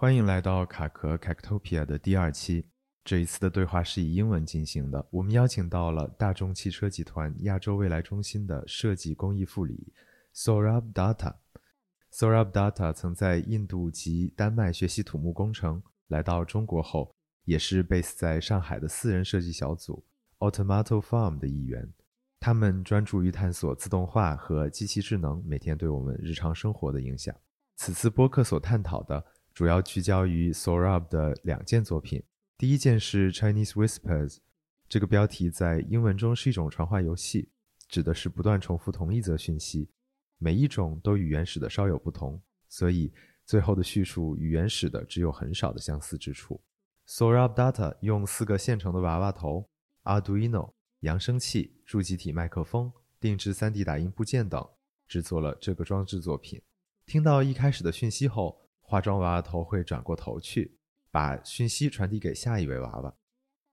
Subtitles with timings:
[0.00, 2.66] 欢迎来到卡壳 Cactopia 的第二期。
[3.04, 5.06] 这一次的对话是以英文进行的。
[5.10, 9.92] 我们邀请到了大众汽车集团亚洲未来中心的设计工艺副理
[10.34, 11.34] Sorab Data。
[12.10, 20.02] Sorab Data 曾在印度及丹麦学习土木工程，来到中国后，也是 base 在上海的私人设计小组
[20.38, 21.86] Automato Farm 的一员。
[22.38, 27.36] 他们专注于探索自动化和机器智能每天对我们日常生活的影响。
[27.76, 29.22] 此次播客所探讨的
[29.60, 32.22] 主要聚焦于 Sorab 的两件作品。
[32.56, 34.38] 第一件是 Chinese Whispers，
[34.88, 37.50] 这个标题在英文中是一种传话游戏，
[37.86, 39.90] 指的是不断重复同一则讯息，
[40.38, 43.12] 每一种都与原始的稍有不同，所以
[43.44, 46.58] 最后的叙述与原始的只有很少的相似之处。
[47.06, 49.68] Sorab Data 用四个现成的娃娃头、
[50.04, 50.72] Arduino。
[51.00, 54.66] 扬声器、助记体麦克风、定制 3D 打印部件等，
[55.06, 56.62] 制作了这个装置作品。
[57.04, 58.59] 听到一开始的讯息后，
[58.90, 60.76] 化妆娃娃头会转过头去，
[61.12, 63.14] 把讯息传递给下一位娃娃。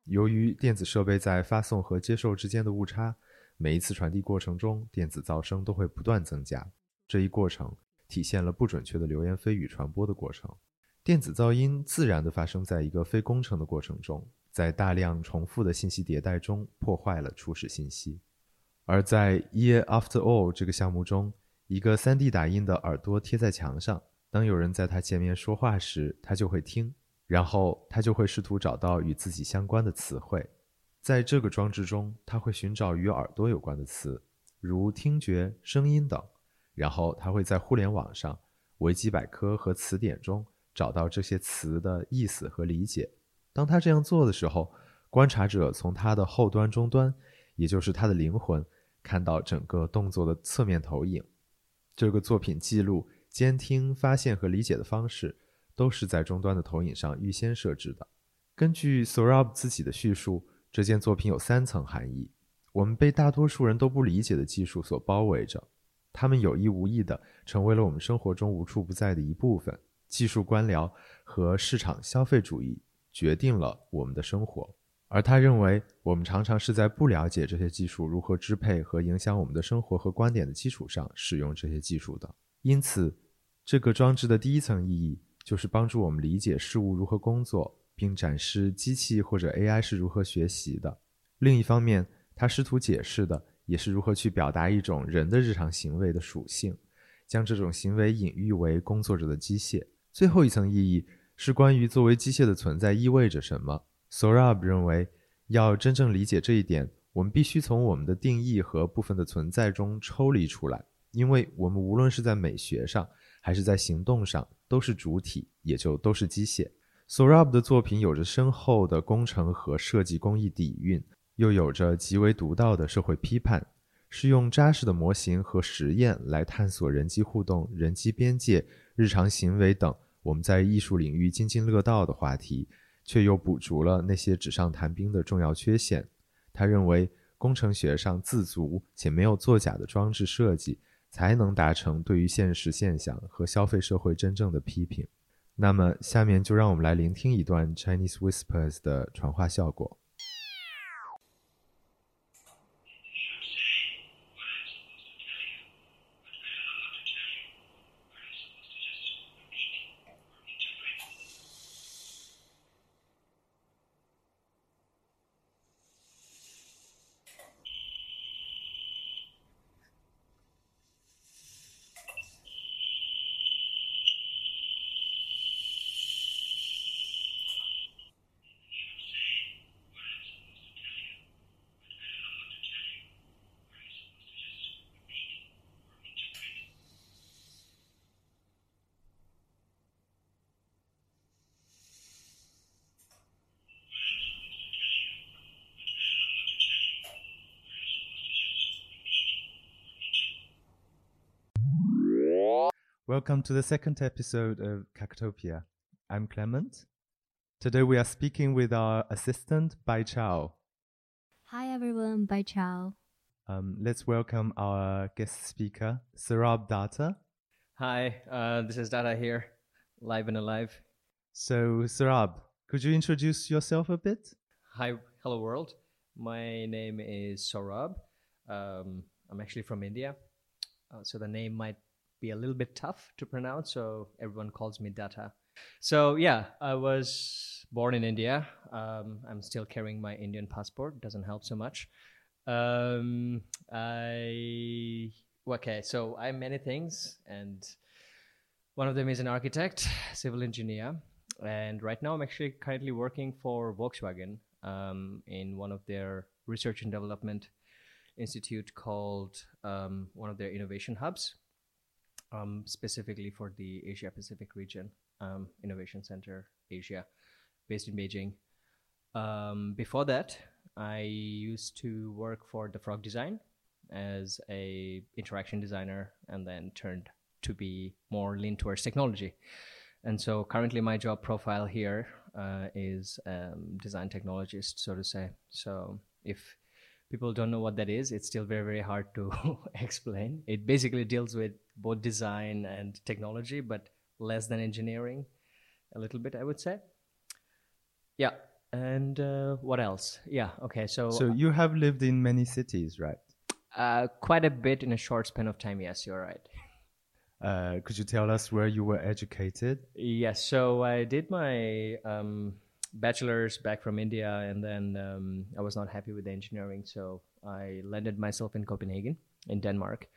[0.04, 3.16] 由于电子设备在发送和接受之间的误差，
[3.58, 6.72] 每一次传递过程中，电子噪声都会不断增加。
[7.08, 7.76] 这一过程
[8.08, 10.56] 体现了不准确的流言蜚语传播的过程。
[11.04, 14.24] 电子噪音自然地发生在一个非工程的过程中。
[14.52, 18.20] 在大量重复的信息迭代中破坏了初始信息，
[18.86, 21.32] 而在 Year After All 这个项目中，
[21.68, 24.02] 一个 3D 打印的耳朵贴在墙上，
[24.38, 26.94] 当有人在他前面说话时，他就会听，
[27.26, 30.48] 然后他就会试图找到与自己相关的词汇。
[31.02, 34.22] 在这个装置中，他会寻找与耳朵有关的词，
[34.60, 36.24] 如听觉、声音等，
[36.76, 38.38] 然后他会在互联网上、
[38.78, 43.10] 维基百科和词典中找到这些词的意思和理解。
[43.52, 44.72] 当他这样做的时候，
[45.10, 47.12] 观察者从他的后端终端，
[47.56, 48.64] 也就是他的灵魂，
[49.02, 51.24] 看到整个动作的侧面投影。
[51.96, 55.38] 这个作品记录、监听、发现和理解的方式，
[55.76, 58.08] 都是在终端的投影上预先设置的。
[58.56, 62.32] 根据 Sorab 自己的叙述，这件作品有三层含义：
[62.74, 65.64] 我们被大多数人都不理解的技术所包围着，
[66.12, 69.80] 他们有意无意地成为了我们生活中无处不在的一部分。
[70.08, 70.92] 技术官僚
[71.24, 72.82] 和市场消费主义。
[73.14, 74.72] 决定了我们的生活，
[75.08, 82.36] 而他认为我们常常是在不了解这些技术如何支配和影响我们的生活和观点的基础上使用这些技术的。
[82.62, 83.18] 因此，
[83.68, 90.98] 这个装置的第一层意义就是帮助我们理解事物如何工作，并展示机器或者 AI 是如何学习的。
[91.40, 96.78] 另一方面，他试图解释的也是如何去表达一种人的日常行为的属性，
[97.28, 99.86] 将这种行为隐喻为工作者的机械。
[100.14, 101.06] 最后一层意义。
[101.40, 103.86] 是关于作为机械的存在意味着什么。
[104.12, 105.08] Sorab 认为，
[105.50, 113.08] 要真正理解这一点，我们必须从我们的定义和部分的存在中抽离出来，因为我们无论是在美学上
[113.48, 116.70] 还是在行动上，都是主体，也就都是机械。
[117.08, 121.02] Sorab 的作品有着深厚的工程和设计工艺底蕴，
[121.38, 123.66] 又有着极为独到的社会批判，
[124.10, 128.66] 是用扎实的模型和实验来探索人机互动、人机边界、
[128.98, 129.96] 日常行为等。
[130.24, 132.68] 我们在艺术领域津津乐道的话题，
[133.06, 136.06] 却又补足了那些纸上谈兵的重要缺陷。
[136.52, 140.82] 他认为，工程学上自足且没有作假的装置设计，
[141.18, 145.08] 才能达成对于现实现象和消费社会真正的批评。
[145.56, 149.98] 那么，下面就让我们来聆听一段 Chinese Whispers 的传话效果。
[203.10, 205.64] Welcome to the second episode of Cactopia.
[206.10, 206.84] I'm Clement.
[207.62, 210.56] Today we are speaking with our assistant, Bai Chao.
[211.46, 212.96] Hi everyone, Bai Chao.
[213.48, 217.16] Um, let's welcome our guest speaker, Saurabh Datta.
[217.80, 219.46] Hi, uh, this is Datta here,
[220.02, 220.78] live and alive.
[221.32, 222.34] So, Saurabh,
[222.70, 224.34] could you introduce yourself a bit?
[224.76, 225.76] Hi, hello world.
[226.18, 227.96] My name is Saurabh.
[228.50, 230.14] Um, I'm actually from India,
[230.94, 231.78] uh, so the name might
[232.20, 235.32] be a little bit tough to pronounce, so everyone calls me Datta.
[235.80, 238.48] So yeah, I was born in India.
[238.72, 241.02] Um, I'm still carrying my Indian passport.
[241.02, 241.88] Doesn't help so much.
[242.46, 243.42] Um,
[243.74, 245.12] I
[245.48, 247.64] okay, so I'm many things, and
[248.76, 250.96] one of them is an architect, civil engineer,
[251.46, 256.84] and right now I'm actually currently working for Volkswagen um, in one of their research
[256.84, 257.50] and development
[258.18, 261.36] institute called um, one of their innovation hubs,
[262.32, 264.90] um, specifically for the Asia Pacific region,
[265.22, 267.06] um, Innovation Center Asia,
[267.68, 268.34] based in Beijing.
[269.16, 270.38] Um, before that,
[270.76, 273.40] I used to work for the Frog Design
[273.92, 277.10] as a interaction designer, and then turned
[277.42, 279.34] to be more lean towards technology.
[280.04, 282.08] And so currently, my job profile here
[282.38, 285.30] uh, is um, design technologist, so to say.
[285.50, 286.56] So if
[287.10, 289.32] people don't know what that is, it's still very, very hard to
[289.76, 290.44] explain.
[290.48, 293.90] It basically deals with both design and technology, but
[294.20, 295.26] less than engineering,
[295.96, 296.80] a little bit, I would say.
[298.18, 298.32] Yeah.
[298.74, 300.20] And uh, what else?
[300.26, 300.52] Yeah.
[300.64, 300.88] Okay.
[300.88, 303.18] So, So you have lived in many cities, right?
[303.76, 305.80] uh, quite a bit in a short span of time.
[305.80, 306.42] Yes, you're right.
[307.44, 309.86] Uh, could you tell us where you were educated?
[309.96, 312.56] Yes, so I did my um,
[313.00, 317.22] bachelor's back from India, and then um, I was not happy with the engineering, so
[317.46, 320.08] I landed myself in Copenhagen, in Denmark,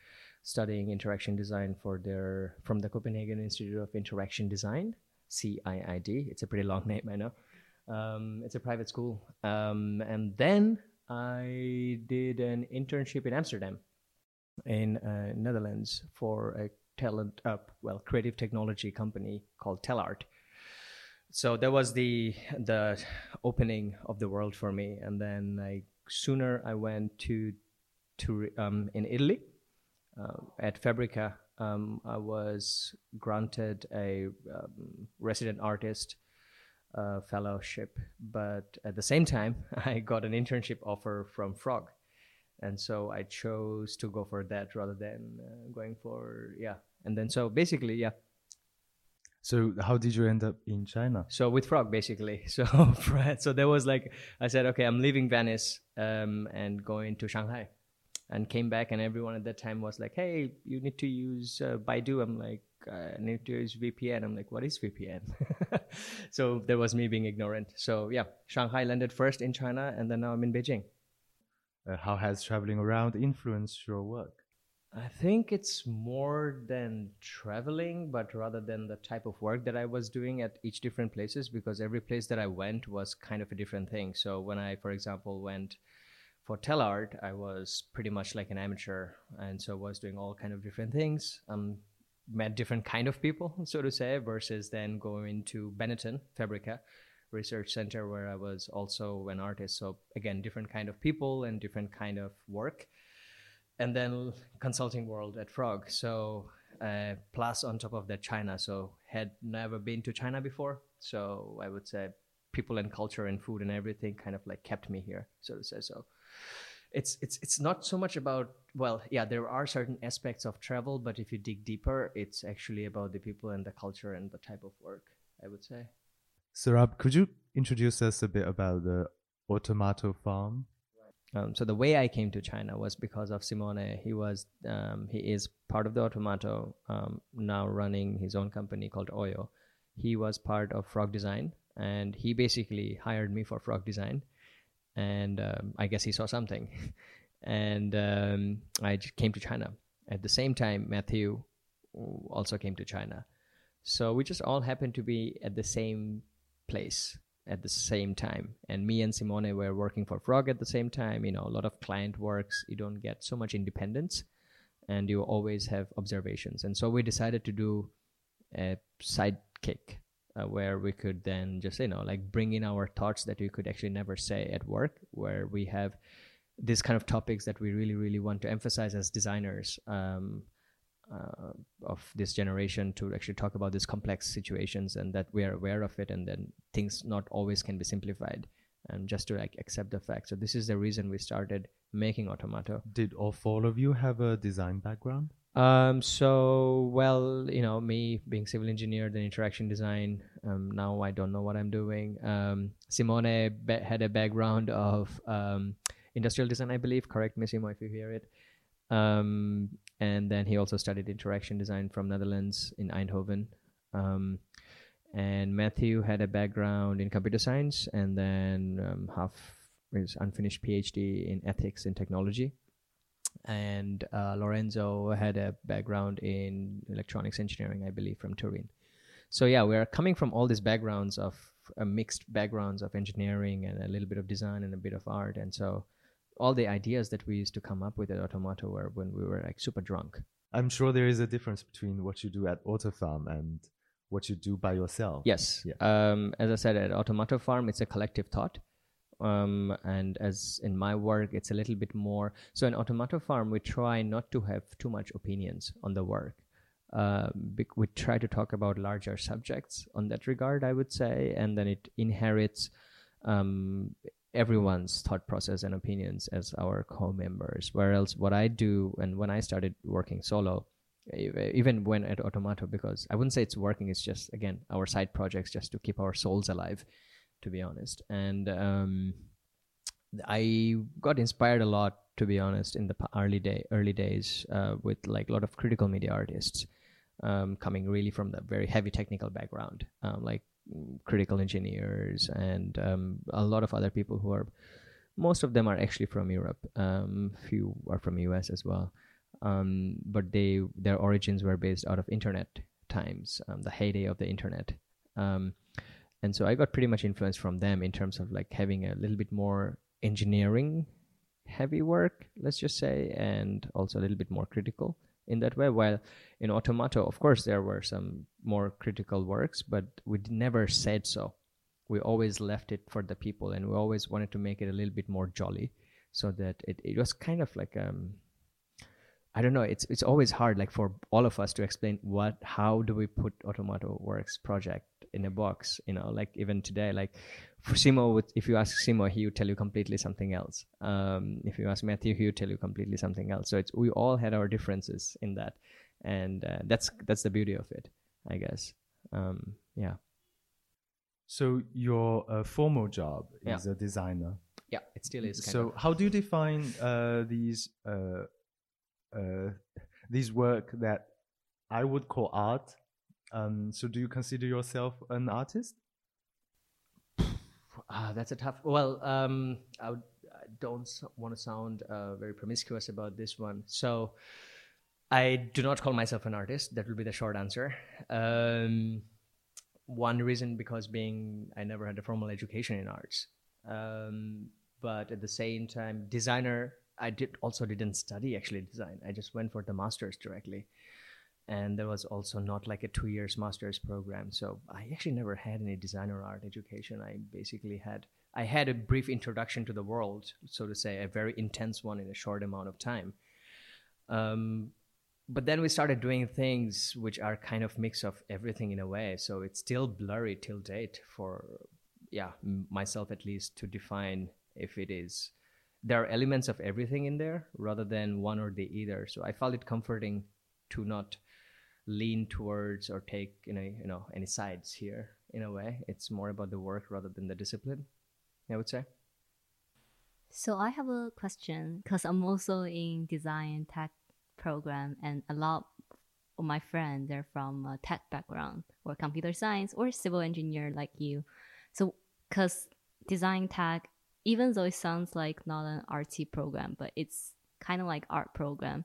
[0.43, 4.95] studying interaction design for their from the Copenhagen Institute of Interaction Design,
[5.31, 6.31] CIID.
[6.31, 7.33] It's a pretty long name, I know.
[7.89, 10.79] Um, it's a private school, um, and then
[11.09, 13.79] I did an internship in Amsterdam,
[14.67, 20.23] in uh, Netherlands, for a talent up well creative technology company called Tellart.
[21.33, 23.01] So that was the the
[23.45, 27.53] opening of the world for me, and then I sooner I went to
[28.19, 29.41] to um, in Italy
[30.21, 31.39] uh, at Fabrica.
[31.59, 36.17] Um, I was granted a um, resident artist
[36.97, 37.97] uh, fellowship,
[38.33, 39.55] but at the same time,
[39.87, 41.91] I got an internship offer from Frog,
[42.61, 46.75] and so I chose to go for that rather than uh, going for yeah.
[47.05, 48.11] And then so basically yeah.
[49.43, 51.25] So how did you end up in China?
[51.29, 52.43] So with Frog basically.
[52.49, 52.65] So
[53.39, 57.69] so there was like I said okay I'm leaving Venice um, and going to Shanghai,
[58.31, 61.61] and came back and everyone at that time was like hey you need to use
[61.65, 62.23] uh, Baidu.
[62.23, 64.25] I'm like I need to use VPN.
[64.25, 65.23] I'm like what is VPN?
[66.31, 67.69] so there was me being ignorant.
[67.77, 70.85] So yeah, Shanghai landed first in China and then now I'm in Beijing.
[71.91, 74.40] Uh, how has traveling around influenced your work?
[74.93, 79.87] I think it's more than traveling, but rather than the type of work that I
[79.87, 83.53] was doing at each different places, because every place that I went was kind of
[83.53, 84.15] a different thing.
[84.17, 85.77] So when I, for example, went
[86.45, 90.53] for Tellart, I was pretty much like an amateur, and so was doing all kind
[90.53, 91.41] of different things.
[91.49, 91.77] Um,
[92.33, 96.81] met different kind of people, so to say, versus then going to Benetton Fabrica
[97.31, 99.79] Research Center, where I was also an artist.
[99.79, 102.89] So again, different kind of people and different kind of work
[103.81, 105.91] and then consulting world at Frog.
[105.91, 106.51] So
[106.81, 108.59] uh, plus on top of that, China.
[108.59, 110.83] So had never been to China before.
[111.01, 112.09] So I would say
[112.53, 115.65] people and culture and food and everything kind of like kept me here, so to
[115.65, 115.81] say.
[115.81, 116.05] So
[116.93, 120.99] it's it's it's not so much about well, yeah, there are certain aspects of travel,
[120.99, 124.39] but if you dig deeper, it's actually about the people and the culture and the
[124.39, 125.05] type of work.
[125.43, 125.87] I would say.
[126.55, 129.07] Saurabh, could you introduce us a bit about the
[129.49, 130.67] Automato Farm?
[131.35, 133.99] Um, so the way I came to China was because of Simone.
[134.03, 138.89] He was um, he is part of the Automato um, now running his own company
[138.89, 139.49] called Oio.
[139.97, 144.23] He was part of Frog Design, and he basically hired me for Frog Design.
[144.97, 146.69] And um, I guess he saw something,
[147.45, 149.73] and um, I came to China
[150.09, 150.87] at the same time.
[150.89, 151.43] Matthew
[151.93, 153.25] also came to China,
[153.85, 156.23] so we just all happened to be at the same
[156.69, 157.17] place
[157.51, 158.55] at the same time.
[158.69, 161.25] And me and Simone were working for Frog at the same time.
[161.25, 164.23] You know, a lot of client works, you don't get so much independence
[164.89, 166.65] and you always have observations.
[166.65, 167.91] And so we decided to do
[168.57, 169.99] a sidekick
[170.37, 173.49] uh, where we could then just, you know, like bring in our thoughts that we
[173.49, 175.93] could actually never say at work, where we have
[176.63, 179.79] these kind of topics that we really, really want to emphasize as designers.
[179.87, 180.43] Um,
[181.13, 181.53] uh,
[181.83, 185.83] of this generation to actually talk about these complex situations and that we are aware
[185.83, 188.47] of it and then things not always can be simplified
[188.89, 190.29] and just to like accept the fact.
[190.29, 192.81] So this is the reason we started making automato.
[192.93, 195.33] Did all four of you have a design background?
[195.57, 201.11] um so well you know me being civil engineer then interaction design um, now i
[201.11, 202.17] don't know what i'm doing.
[202.25, 205.75] Um simone ba- had a background of um
[206.15, 207.09] industrial design i believe.
[207.09, 208.31] Correct me Simo if you hear it.
[208.95, 213.47] Um and then he also studied interaction design from Netherlands in Eindhoven.
[213.93, 214.39] Um,
[215.15, 219.33] and Matthew had a background in computer science, and then um, half
[219.93, 222.53] his unfinished PhD in ethics and technology.
[223.45, 228.69] And uh, Lorenzo had a background in electronics engineering, I believe, from Turin.
[229.29, 231.35] So yeah, we are coming from all these backgrounds of
[231.79, 235.03] uh, mixed backgrounds of engineering and a little bit of design and a bit of
[235.07, 235.85] art, and so
[236.41, 239.25] all the ideas that we used to come up with at Automato were when we
[239.25, 240.19] were like super drunk.
[240.53, 243.61] I'm sure there is a difference between what you do at Autofarm and
[244.09, 245.23] what you do by yourself.
[245.25, 245.65] Yes.
[245.65, 245.75] Yeah.
[245.81, 248.59] Um, as I said, at Automato Farm, it's a collective thought.
[249.21, 252.33] Um, and as in my work, it's a little bit more.
[252.55, 256.37] So in Automato Farm, we try not to have too much opinions on the work.
[256.93, 257.29] Uh,
[257.77, 261.69] we try to talk about larger subjects on that regard, I would say, and then
[261.69, 262.71] it inherits
[263.25, 263.95] um,
[264.35, 267.71] everyone's thought process and opinions as our co-members.
[267.73, 270.67] Whereas what I do, and when I started working solo,
[271.15, 275.13] even when at Automato, because I wouldn't say it's working, it's just again our side
[275.13, 276.85] projects just to keep our souls alive,
[277.43, 278.03] to be honest.
[278.09, 279.15] And um,
[280.27, 284.77] I got inspired a lot, to be honest, in the early day early days uh,
[284.83, 286.67] with like a lot of critical media artists
[287.23, 290.43] um, coming really from the very heavy technical background, um, like
[291.05, 294.47] critical engineers and um, a lot of other people who are.
[295.17, 296.59] Most of them are actually from Europe.
[296.77, 298.93] Um, few are from US as well,
[299.43, 302.49] um, but they their origins were based out of internet
[302.89, 304.73] times, um, the heyday of the internet.
[305.17, 305.55] Um,
[306.23, 308.95] and so I got pretty much influenced from them in terms of like having a
[308.95, 310.87] little bit more engineering
[311.47, 314.97] heavy work, let's just say, and also a little bit more critical
[315.31, 315.71] in that way.
[315.71, 315.99] While
[316.41, 321.35] in Automato, of course, there were some more critical works, but we never said so.
[321.89, 324.73] We always left it for the people, and we always wanted to make it a
[324.73, 325.73] little bit more jolly,
[326.13, 328.11] so that it, it was kind of like um,
[329.35, 329.63] I don't know.
[329.63, 333.07] It's it's always hard, like for all of us, to explain what, how do we
[333.07, 335.81] put Automato Works project in a box?
[335.87, 337.13] You know, like even today, like
[337.63, 340.65] for Simo, would- if you ask Simo, he would tell you completely something else.
[340.81, 343.51] Um, if you ask Matthew, he would tell you completely something else.
[343.51, 345.55] So it's we all had our differences in that,
[346.05, 347.89] and uh, that's that's the beauty of it,
[348.29, 348.73] I guess.
[349.13, 349.95] Um, yeah,
[351.27, 353.57] So your uh, formal job Yeah.
[353.57, 354.35] is a designer.
[354.71, 355.41] yeah, it still is.
[355.41, 355.75] Kind so of.
[355.83, 358.25] how do you define uh, these uh,
[359.13, 359.51] uh,
[360.09, 361.07] these work that
[361.71, 362.75] I would call art?
[363.33, 365.75] Um, so do you consider yourself an artist?
[367.89, 368.57] Ah, that's a tough.
[368.63, 373.63] Well, um, I, would, I don't want to sound uh, very promiscuous about this one.
[373.67, 374.13] So,
[375.11, 376.75] I do not call myself an artist.
[376.75, 377.75] That will be the short answer.
[378.09, 379.03] Um,
[379.87, 383.27] one reason because being I never had a formal education in arts,
[383.69, 384.47] um,
[384.81, 386.75] but at the same time, designer.
[387.03, 389.01] I did also didn't study actually design.
[389.09, 390.67] I just went for the masters directly
[391.51, 394.31] and there was also not like a two years master's program.
[394.31, 397.03] So i actually never had any design or art education.
[397.03, 401.09] I basically had i had a brief introduction to the world so to say a
[401.09, 403.13] very intense one in a short amount of time.
[404.09, 404.71] Um,
[405.29, 408.87] but then we started doing things which are kind of mix of everything in a
[408.87, 409.17] way.
[409.17, 411.45] So it's still blurry till date for
[412.13, 412.31] yeah
[412.71, 415.31] myself at least to define if it is
[415.83, 419.33] there are elements of everything in there rather than one or the either so i
[419.33, 420.25] felt it comforting
[420.69, 421.17] to not
[421.91, 426.11] lean towards or take you know you know any sides here in a way it's
[426.11, 427.85] more about the work rather than the discipline
[428.51, 428.85] i would say
[430.31, 433.91] So I have a question because I'm also in design tech
[434.39, 435.67] program, and a lot
[436.39, 440.91] of my friends they're from a tech background or computer science or civil engineer like
[440.97, 441.25] you.
[441.73, 441.95] So
[442.29, 442.69] because
[443.09, 443.89] design tech,
[444.25, 448.33] even though it sounds like not an artsy program, but it's kind of like art
[448.33, 448.85] program,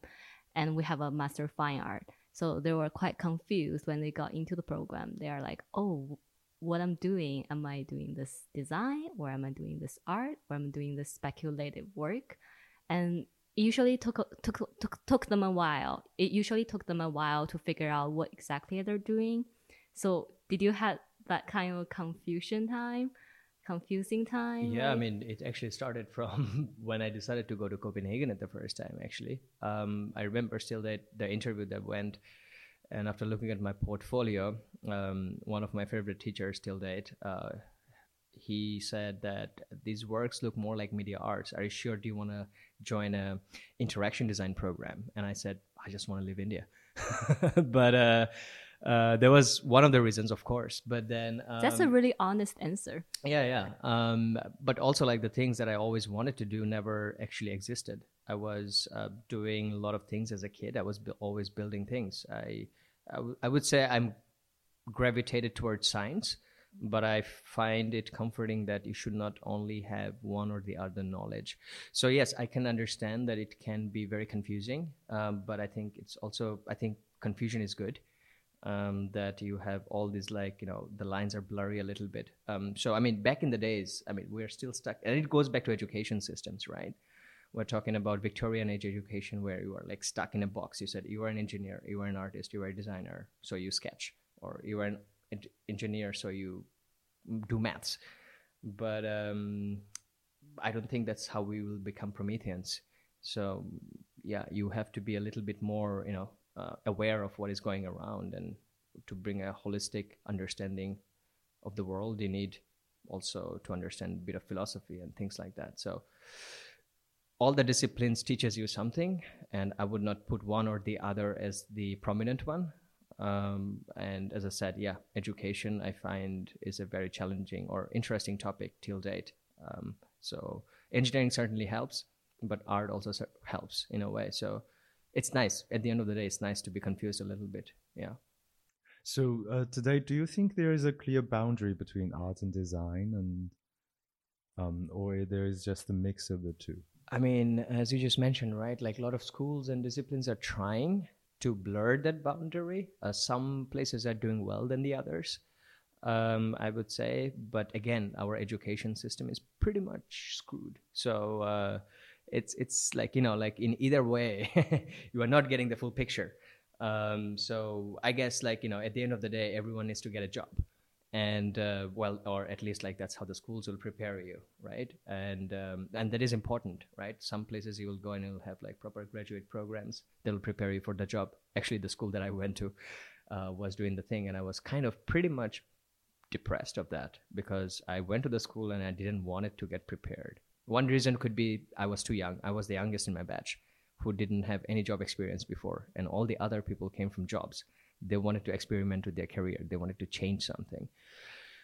[0.55, 2.09] and we have a master of fine art.
[2.35, 5.15] So they were quite confused when they got into the program.
[5.17, 6.19] They are like, "Oh,
[6.65, 7.45] what I'm doing.
[7.49, 10.95] Am I doing this design or am I doing this art or am I doing
[10.95, 12.37] this speculative work?
[12.89, 13.25] And
[13.55, 16.03] it usually took, took, took, took them a while.
[16.17, 19.45] It usually took them a while to figure out what exactly they're doing.
[19.93, 23.11] So did you have that kind of confusion time?
[23.65, 24.71] Confusing time?
[24.71, 28.39] yeah i mean it actually started from when i decided to go to copenhagen at
[28.39, 29.39] the first time actually.
[29.61, 32.19] Um, i remember still that the interview that went
[32.91, 34.55] and after looking at my portfolio
[34.87, 37.49] um, one of my favorite teachers till date uh,
[38.35, 41.53] he said that these works look more like media arts.
[41.53, 41.95] Are you sure?
[41.95, 42.47] Do you want to
[42.83, 43.39] join a
[43.79, 45.05] interaction design program?
[45.15, 46.65] And i said i just want to leave india.
[47.55, 48.25] But uh,
[48.85, 50.81] uh, there was one of the reasons, of course.
[50.85, 53.03] But then um, that's a really honest answer.
[53.23, 53.65] Yeah, yeah.
[53.81, 58.01] Um, but also, like the things that I always wanted to do never actually existed.
[58.27, 60.77] I was uh, doing a lot of things as a kid.
[60.77, 62.25] I was bu- always building things.
[62.31, 62.67] I,
[63.11, 64.15] I, w- I would say I'm
[64.91, 66.37] gravitated towards science,
[66.81, 71.03] but I find it comforting that you should not only have one or the other
[71.03, 71.57] knowledge.
[71.91, 75.93] So yes, I can understand that it can be very confusing, um, but I think
[75.97, 77.99] it's also I think confusion is good.
[78.65, 82.07] Um, that you have all these like you know the lines are blurry a little
[82.07, 82.31] bit.
[82.47, 85.29] Um, so I mean, back in the days, I mean, we're still stuck, and it
[85.29, 86.93] goes back to education systems, right?
[87.53, 90.81] We're talking about Victorian age education where you are like stuck in a box.
[90.81, 93.55] You said you are an engineer, you are an artist, you are a designer, so
[93.55, 94.97] you sketch, or you are an
[95.31, 96.65] eng- engineer, so you
[97.47, 97.99] do maths.
[98.63, 99.77] But um,
[100.61, 102.81] I don't think that's how we will become Prometheans.
[103.21, 103.65] So
[104.23, 107.51] yeah, you have to be a little bit more, you know, uh, aware of what
[107.51, 108.55] is going around, and
[109.07, 110.97] to bring a holistic understanding
[111.63, 112.57] of the world, you need
[113.09, 115.79] also to understand a bit of philosophy and things like that.
[115.79, 116.03] So
[117.39, 119.21] all the disciplines teaches you something,
[119.51, 122.71] and I would not put one or the other as the prominent one.
[123.19, 128.37] Um, and as I said, yeah, education I find is a very challenging or interesting
[128.37, 129.33] topic till date.
[129.69, 132.05] Um, so engineering certainly helps,
[132.41, 133.11] but art also
[133.43, 134.29] helps in a way.
[134.31, 134.63] So
[135.15, 135.63] it's nice.
[135.71, 137.71] At the end of the day, it's nice to be confused a little bit.
[137.95, 138.13] Yeah.
[139.03, 143.13] So uh, today, do you think there is a clear boundary between art and design,
[143.15, 143.49] and
[144.57, 146.77] um, or there is just a mix of the two?
[147.11, 148.81] I mean, as you just mentioned, right?
[148.81, 151.07] Like a lot of schools and disciplines are trying
[151.41, 152.89] to blur that boundary.
[153.01, 155.39] Uh, some places are doing well than the others,
[156.01, 157.31] um, I would say.
[157.51, 160.79] But again, our education system is pretty much screwed.
[160.93, 161.79] So uh,
[162.27, 165.91] it's it's like you know, like in either way, you are not getting the full
[165.91, 166.33] picture.
[166.81, 170.01] Um, so I guess like you know, at the end of the day, everyone needs
[170.01, 170.49] to get a job.
[171.13, 174.91] And uh, well or at least like that's how the schools will prepare you right?
[175.07, 177.15] And um, and that is important right?
[177.19, 180.03] Some places you will go and you'll have like proper graduate programs.
[180.25, 181.29] That'll prepare you for the job.
[181.55, 182.73] Actually the school that i went to
[183.31, 185.63] uh, was doing the thing and i was kind of pretty much
[186.31, 189.67] depressed of that because i went to the school and i didn't want it to
[189.67, 192.39] get prepared one reason could be i was too young.
[192.43, 193.59] I was the youngest in my batch
[194.01, 197.63] who didn't have any job experience before and all the other people came from jobs.
[198.01, 199.57] They wanted to experiment with their career.
[199.69, 200.87] They wanted to change something.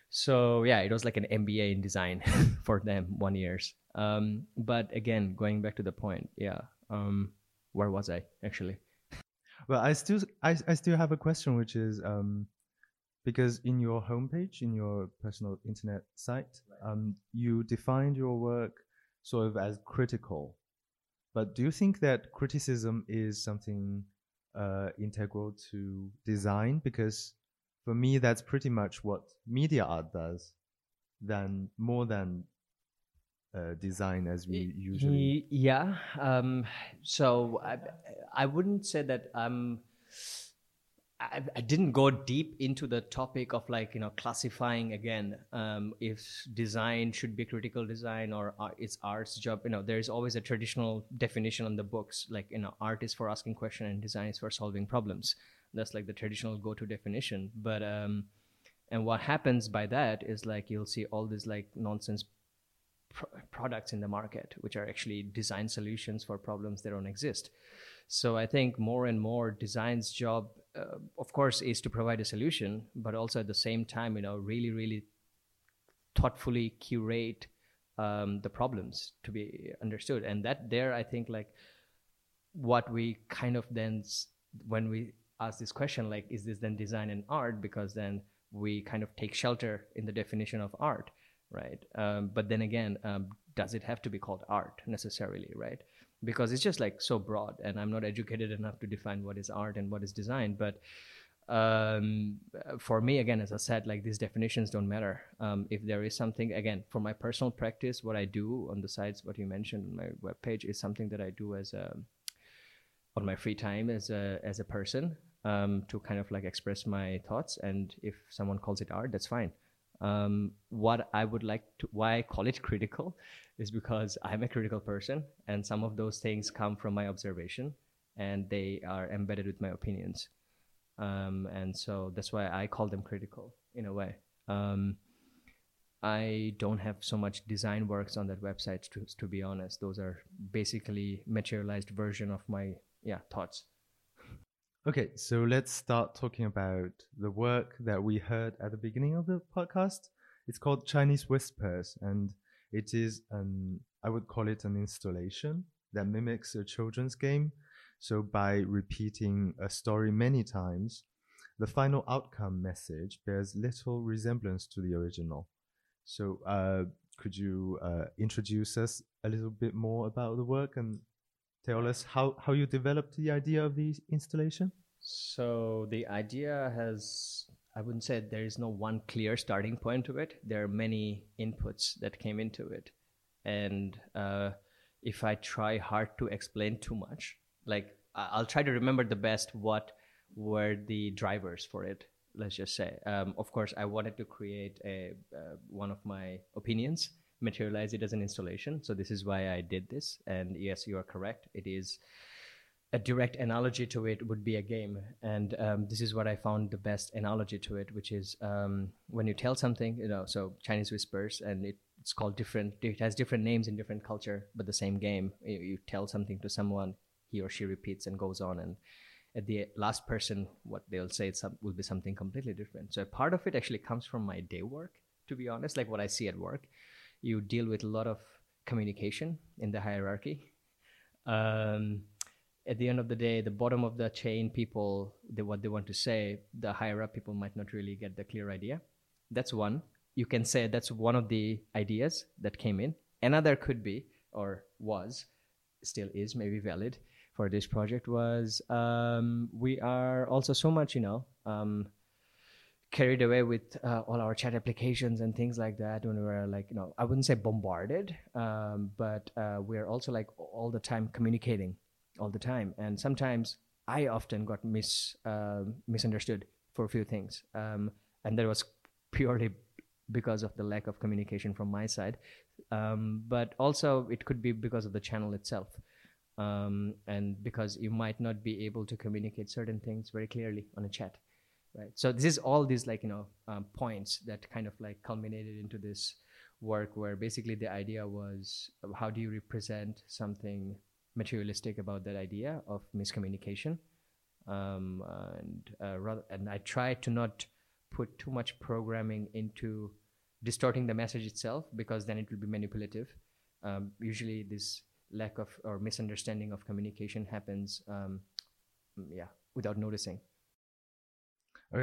[0.09, 2.21] So yeah it was like an mba in design
[2.63, 3.73] for them one years.
[3.95, 7.31] Um, but again going back to the point yeah um,
[7.73, 8.77] where was i actually?
[9.67, 12.47] Well, I still I, I still have a question, which is um,
[13.23, 18.81] because in your homepage, in your personal internet site, um, you defined your work
[19.23, 20.57] sort of as critical.
[21.33, 24.03] But do you think that criticism is something
[24.53, 26.81] uh, integral to design?
[26.83, 27.33] Because
[27.85, 30.53] for me, that's pretty much what media art does,
[31.21, 32.43] than more than
[33.55, 35.45] uh, design as we usually.
[35.49, 36.65] Yeah um,
[37.01, 37.77] so I,
[38.33, 39.79] I wouldn't say that i'm
[41.21, 45.93] I, I didn't go deep into the topic of like you know classifying again um,
[45.99, 46.21] if
[46.53, 49.61] design should be critical design or art, it's art's job.
[49.63, 53.13] You know there's always a traditional definition on the books like you know art is
[53.13, 55.35] for asking questions and design is for solving problems.
[55.73, 57.51] That's like the traditional go-to definition.
[57.61, 58.25] But um,
[58.89, 62.25] and what happens by that is like you'll see all these like nonsense
[63.13, 67.51] pro- products in the market which are actually design solutions for problems that don't exist
[68.13, 72.25] so i think more and more design's job uh, of course is to provide a
[72.25, 75.03] solution but also at the same time you know really really
[76.15, 77.47] thoughtfully curate
[77.97, 80.23] um, the problems to be understood.
[80.23, 81.47] And that there i think like
[82.53, 84.03] what we kind of then
[84.67, 87.61] when we ask this question like is this then design and art?
[87.61, 88.21] Because then
[88.51, 91.11] we kind of take shelter in the definition of art
[91.53, 91.83] right?
[91.95, 95.81] Um, but then again um, does it have to be called art necessarily right
[96.23, 99.49] because it's just like so broad and i'm not educated enough to define what is
[99.49, 100.79] art and what is design but
[101.49, 102.37] um,
[102.79, 105.21] for me again as i said like these definitions don't matter.
[105.39, 108.87] Um, if there is something again for my personal practice what i do on the
[108.87, 111.95] sides what you mentioned on my webpage is something that i do as a
[113.17, 116.85] on my free time as a as a person um, to kind of like express
[116.85, 119.51] my thoughts and if someone calls it art that's fine
[120.01, 123.15] um, what i would like to why i call it critical
[123.59, 127.73] is because i'm a critical person and some of those things come from my observation
[128.17, 130.29] and they are embedded with my opinions.
[130.97, 134.15] Um, and so that's why i call them critical in a way.
[134.47, 134.97] Um,
[136.03, 139.79] i don't have so much design works on that website to, to be honest.
[139.79, 143.63] Those are basically materialized version of my yeah thoughts
[144.87, 149.27] Okay, so let's start talking about the work that we heard at the beginning of
[149.27, 150.09] the podcast.
[150.47, 152.33] It's called Chinese Whispers, and
[152.71, 157.51] it is an, I would call it an installation that mimics a children's game.
[157.99, 161.03] So by repeating a story many times,
[161.59, 165.47] the final outcome message bears little resemblance to the original.
[166.05, 166.85] So, uh,
[167.17, 171.01] could you uh, introduce us a little bit more about the work and
[171.65, 174.71] tell us how, how you developed the idea of the installation?
[174.99, 177.45] So, the idea has,
[177.75, 180.39] I wouldn't say there is no one clear starting point to it.
[180.45, 182.91] There are many inputs that came into it.
[183.45, 184.51] And uh,
[185.01, 189.55] if I try hard to explain too much, like I'll try to remember the best
[189.55, 189.91] what
[190.35, 194.79] were the drivers for it let's just say um, of course i wanted to create
[194.85, 197.09] a uh, one of my opinions
[197.41, 198.83] materialize it as an installation.
[198.83, 200.19] So this is why i did this.
[200.27, 201.47] And yes you are correct.
[201.53, 201.99] It is
[202.93, 204.99] a direct analogy to it would be a game.
[205.23, 208.89] And um, this is what i found the best analogy to it which is um,
[209.09, 212.99] when you tell something you know so chinese whispers and it, it's called different it
[212.99, 215.31] has different names in different culture but the same game.
[215.43, 216.95] You, you tell something to someone
[217.29, 218.59] he or she repeats and goes on.
[218.59, 218.75] And
[219.37, 222.93] at the last person what they'll say it's will be something completely different.
[222.93, 224.91] So part of it actually comes from my day work
[225.31, 226.67] to be honest like what i see at work
[227.21, 228.17] you deal with a lot of
[228.65, 230.53] communication in the hierarchy.
[231.25, 232.01] Um,
[232.67, 235.67] at the end of the day the bottom of the chain people they, what they
[235.67, 238.81] want to say the higher up people might not really get the clear idea.
[239.31, 239.81] That's one.
[240.15, 242.95] You can say that's one of the ideas that came in.
[243.21, 245.25] Another could be or was
[245.83, 246.97] still is maybe valid
[247.33, 251.87] for this project was um, we are also so much, you know, um,
[252.91, 256.45] carried away with uh, all our chat applications and things like that when we were
[256.47, 260.79] like, you know, I wouldn't say bombarded, um, but uh, we're also like all the
[260.79, 261.75] time communicating
[262.19, 262.73] all the time.
[262.77, 267.43] And sometimes I often got mis uh, misunderstood for a few things.
[267.55, 267.91] Um,
[268.25, 268.63] and that was
[269.11, 269.49] purely
[270.11, 272.17] because of the lack of communication from my side.
[272.71, 275.67] Um, but also it could be because of the channel itself
[276.37, 280.85] um, and because you might not be able to communicate certain things very clearly on
[280.85, 281.17] a chat
[281.75, 281.91] right?
[281.95, 285.57] So this is all these like you know um, points that kind of like culminated
[285.59, 286.15] into this
[286.61, 290.75] work where basically the idea was how do you represent something
[291.15, 293.77] materialistic about that idea of miscommunication?
[294.47, 295.03] Um,
[295.39, 297.45] and uh, rather and i try to not
[297.91, 299.91] put too much programming into
[300.43, 303.07] distorting the message itself because then it will be manipulative.
[303.63, 304.81] Um, usually this
[305.13, 308.21] lack of or misunderstanding of communication happens um,
[309.13, 310.19] yeah without noticing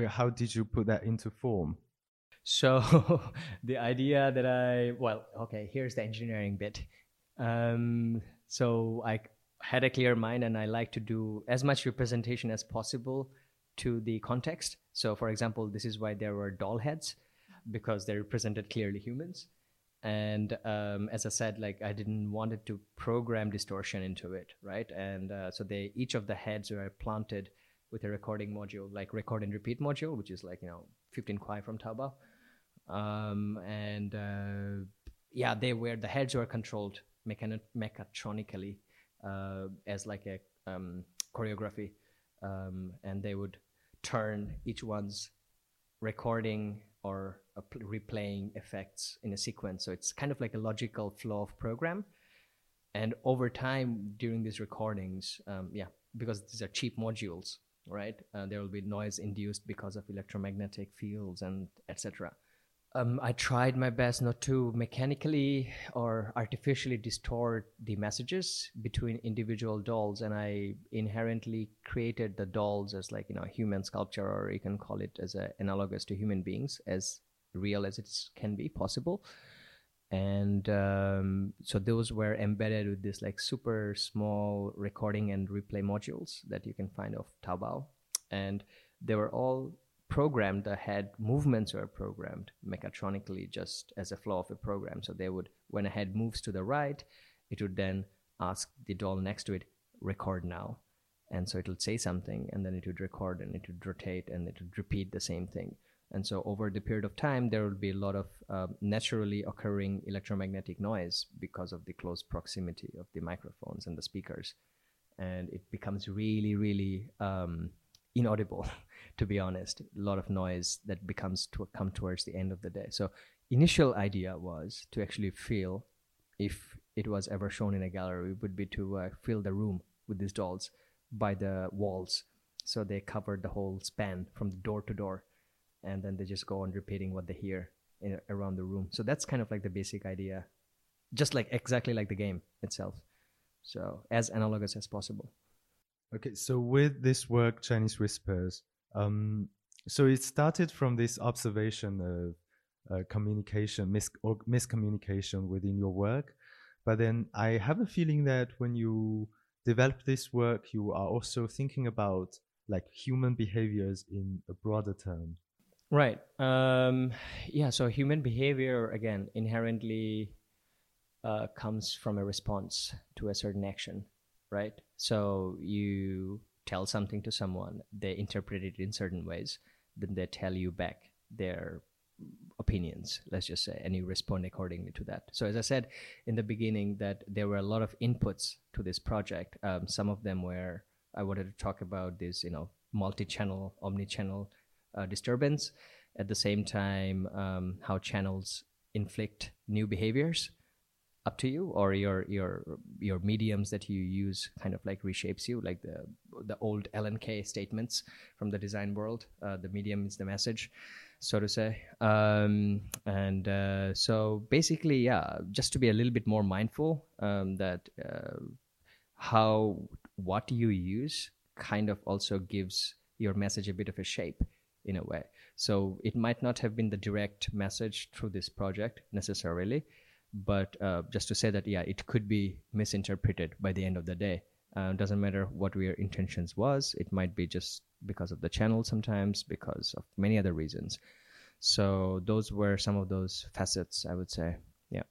[0.09, 1.77] how did you put that into form?
[2.45, 2.81] So
[3.65, 6.83] the idea that i well okay here's the engineering bit.
[7.39, 9.21] Um, so i
[9.63, 13.31] had a clear mind and i like to do as much representation as possible
[13.77, 14.77] to the context.
[14.93, 17.17] So for example this is why there were doll heads
[17.71, 19.49] because they represented clearly humans.
[20.03, 24.53] And um, as i said like i didn't want it to program distortion into it
[24.63, 24.91] right?
[24.91, 27.51] And uh, so they each of the heads were planted
[27.91, 31.39] with a recording module like record and repeat module which is like you know 15
[31.39, 32.13] kwai from taobao
[32.89, 34.85] um, and uh,
[35.33, 38.79] yeah they were the heads were controlled mechan- mechatronically
[39.27, 40.39] uh, as like a
[40.71, 41.91] um, choreography
[42.43, 43.57] um, and they would
[44.03, 45.31] turn each one's
[46.01, 47.41] recording or
[47.75, 49.85] replaying effects in a sequence.
[49.85, 52.05] So it's kind of like a logical flow of program.
[52.95, 57.57] And over time, during these recordings, um, yeah, because these are cheap modules,
[57.89, 58.17] right?
[58.35, 62.33] Uh, there will be noise induced because of electromagnetic fields and etc.
[62.95, 69.79] Um, I tried my best not to mechanically or artificially distort the messages between individual
[69.79, 74.61] dolls, and I inherently created the dolls as like you know human sculpture, or you
[74.61, 77.21] can call it as a, analogous to human beings, as
[77.53, 79.23] real as it can be possible.
[80.11, 86.41] And um, so those were embedded with this like super small recording and replay modules
[86.49, 87.85] that you can find off Taobao,
[88.31, 88.65] and
[89.03, 89.75] they were all
[90.09, 95.03] programmed the head movements were programmed mechatronically just as a flow of a program.
[95.03, 97.05] So they would when a head moves to the right
[97.51, 98.05] it would then
[98.41, 99.65] ask the doll next to it
[100.01, 100.79] record now.
[101.31, 104.29] And so it would say something and then it would record and it would rotate
[104.29, 105.77] and it would repeat the same thing
[106.13, 109.45] and so over the period of time there will be a lot of uh, naturally
[109.47, 114.55] occurring electromagnetic noise because of the close proximity of the microphones and the speakers.
[115.19, 117.71] And it becomes really really um,
[118.15, 118.67] inaudible
[119.19, 119.81] to be honest.
[119.81, 122.87] A lot of noise that becomes to come towards the end of the day.
[122.91, 123.11] So
[123.51, 125.85] initial idea was to actually feel
[126.39, 129.83] if it was ever shown in a gallery would be to uh, fill the room
[130.07, 130.71] with these dolls
[131.13, 132.25] by the walls.
[132.65, 135.25] So they covered the whole span from door to door
[135.85, 139.03] and then they just go on repeating what they hear in, around the room so
[139.03, 140.45] that's kind of like the basic idea
[141.15, 142.95] just like exactly like the game itself
[143.63, 145.33] so as analogous as possible
[146.15, 148.63] Okay, so with this work, Chinese Whispers,
[148.95, 149.49] um,
[149.87, 152.35] so it started from this observation of
[152.91, 154.09] uh, communication, mis-
[154.49, 156.35] miscommunication within your work.
[156.87, 159.29] But then I have a feeling that when you
[159.67, 162.39] develop this work, you are also thinking about
[162.69, 165.37] like human behaviors in a broader term.
[165.91, 166.19] Right.
[166.39, 167.13] Um,
[167.47, 167.71] yeah.
[167.71, 170.33] So human behavior again inherently
[171.25, 174.05] uh, comes from a response to a certain action,
[174.51, 174.75] right?
[174.97, 179.59] So you tell something to someone, they interpret it in certain ways,
[179.97, 181.81] then they tell you back their
[182.59, 185.23] opinions, let's just say, and you respond accordingly to that.
[185.33, 185.89] So as I said
[186.27, 189.57] in the beginning, that there were a lot of inputs to this project.
[189.63, 190.85] Um, some of them were
[191.17, 194.51] I wanted to talk about this, you know, multi-channel, omni-channel
[194.97, 195.73] uh, disturbance.
[196.19, 200.51] At the same time, um, how channels inflict new behaviors
[201.29, 202.51] up to you or your your
[202.99, 205.97] your mediums that you use kind of like reshapes you like the
[206.47, 208.03] the old lnk statements
[208.39, 209.27] from the design world.
[209.43, 210.71] Uh, the medium is the message
[211.21, 211.83] so to say.
[212.01, 217.57] Um, and uh, so basically yeah just to be a little bit more mindful um,
[217.57, 218.39] that uh,
[219.17, 219.77] how
[220.17, 224.43] what you use kind of also gives your message a bit of a shape
[224.89, 225.23] in a way.
[225.57, 229.85] So it might not have been the direct message through this project necessarily
[230.33, 234.07] but uh, just to say that yeah it could be misinterpreted by the end of
[234.07, 234.43] the day.
[234.77, 236.95] Uh, doesn't matter what your intentions was.
[236.99, 240.99] It might be just because of the channel sometimes because of many other reasons.
[241.59, 244.57] So those were some of those facets i would say.
[244.91, 245.03] Yeah.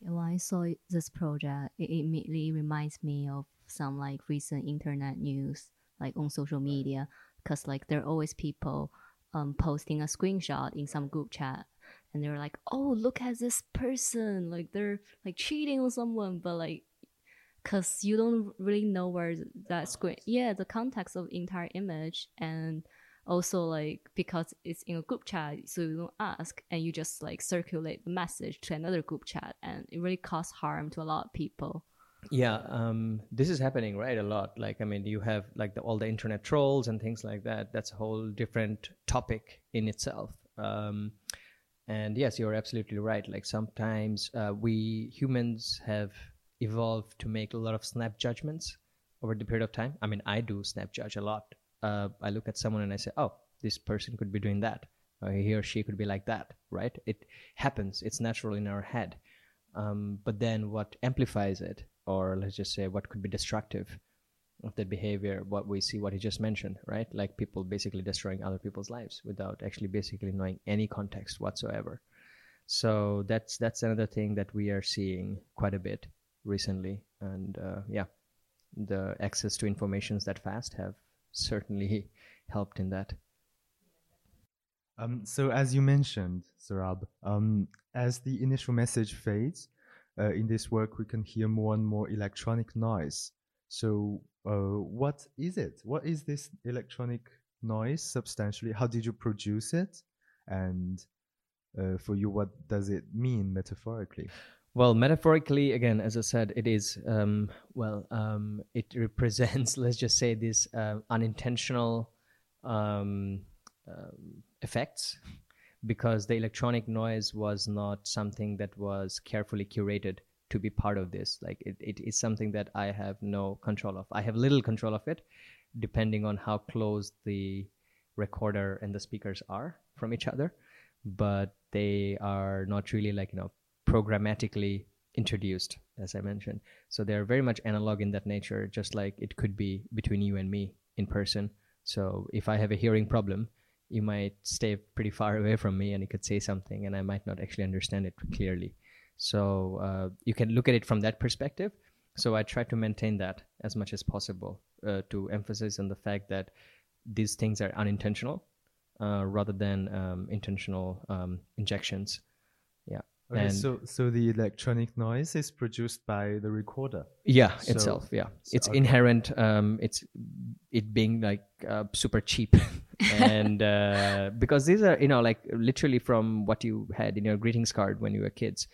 [0.00, 5.70] When i saw this project it immediately reminds me of some like recent internet news
[6.00, 7.08] like on social media
[7.46, 8.90] because like there are always people
[9.32, 11.64] um, posting a screenshot in some group chat
[12.12, 14.50] and they're like, "Oh, look at this person!
[14.50, 16.82] Like they're like cheating on someone," but like,
[17.64, 19.36] cause you don't really know where
[19.68, 22.84] that screen, yeah, the context of the entire image, and
[23.26, 27.22] also like because it's in a group chat, so you don't ask, and you just
[27.22, 31.04] like circulate the message to another group chat, and it really causes harm to a
[31.04, 31.84] lot of people.
[32.30, 34.58] Yeah, um, this is happening right a lot.
[34.58, 37.72] Like, I mean, you have like the, all the internet trolls and things like that.
[37.72, 40.32] That's a whole different topic in itself.
[40.58, 41.12] Um,
[41.88, 46.10] and yes you're absolutely right like sometimes uh, we humans have
[46.60, 48.76] evolved to make a lot of snap judgments
[49.22, 52.30] over the period of time i mean i do snap judge a lot uh, i
[52.30, 54.86] look at someone and i say oh this person could be doing that
[55.22, 57.24] or he or she could be like that right it
[57.54, 59.16] happens it's natural in our head
[59.74, 63.98] um, but then what amplifies it or let's just say what could be destructive
[64.64, 67.06] of that behavior what we see what he just mentioned right?
[67.12, 72.00] Like people basically destroying other people's lives without actually basically knowing any context whatsoever.
[72.66, 76.06] So that's that's another thing that we are seeing quite a bit
[76.44, 77.02] recently.
[77.20, 78.04] And uh, yeah
[78.76, 80.94] the access to informations that fast have
[81.32, 82.08] certainly
[82.50, 83.12] helped in that.
[84.98, 89.68] Um, so as you mentioned Saurabh, um, as the initial message fades
[90.18, 93.32] uh, in this work we can hear more and more electronic noise
[93.68, 95.80] so uh, what is it?
[95.84, 97.30] What is this electronic
[97.62, 98.72] noise substantially?
[98.72, 100.02] How did you produce it?
[100.46, 101.04] And
[101.78, 104.28] uh, for you, what does it mean metaphorically?
[104.74, 110.18] Well, metaphorically, again, as I said, it is, um, well, um, it represents, let's just
[110.18, 112.10] say, these uh, unintentional
[112.62, 113.40] um,
[113.88, 115.18] um, effects
[115.86, 120.18] because the electronic noise was not something that was carefully curated
[120.50, 121.38] to be part of this.
[121.42, 124.06] Like it, it is something that i have no control of.
[124.12, 125.22] I have little control of it
[125.78, 127.66] depending on how close the
[128.16, 130.54] recorder and the speakers are from each other.
[131.04, 133.52] But they are not really like you know
[133.88, 136.60] programmatically introduced as i mentioned.
[136.88, 140.36] So they're very much analog in that nature just like it could be between you
[140.36, 141.50] and me in person.
[141.84, 143.48] So if i have a hearing problem
[143.88, 147.02] you might stay pretty far away from me and you could say something and i
[147.02, 148.74] might not actually understand it clearly
[149.16, 151.72] so uh, you can look at it from that perspective.
[152.16, 155.96] So I try to maintain that as much as possible uh, to emphasize on the
[155.96, 156.50] fact that
[157.04, 158.44] these things are unintentional
[159.00, 162.20] uh, rather than um, intentional um, injections.
[163.32, 167.06] Okay, and so so the electronic noise is produced by the recorder.
[167.24, 168.08] Yeah, so, itself.
[168.12, 168.78] Yeah, so, it's okay.
[168.78, 169.36] inherent.
[169.36, 170.04] Um, it's
[170.70, 172.54] it being like uh, super cheap,
[173.12, 177.36] and uh, because these are you know like literally from what you had in your
[177.36, 178.68] greetings card when you were kids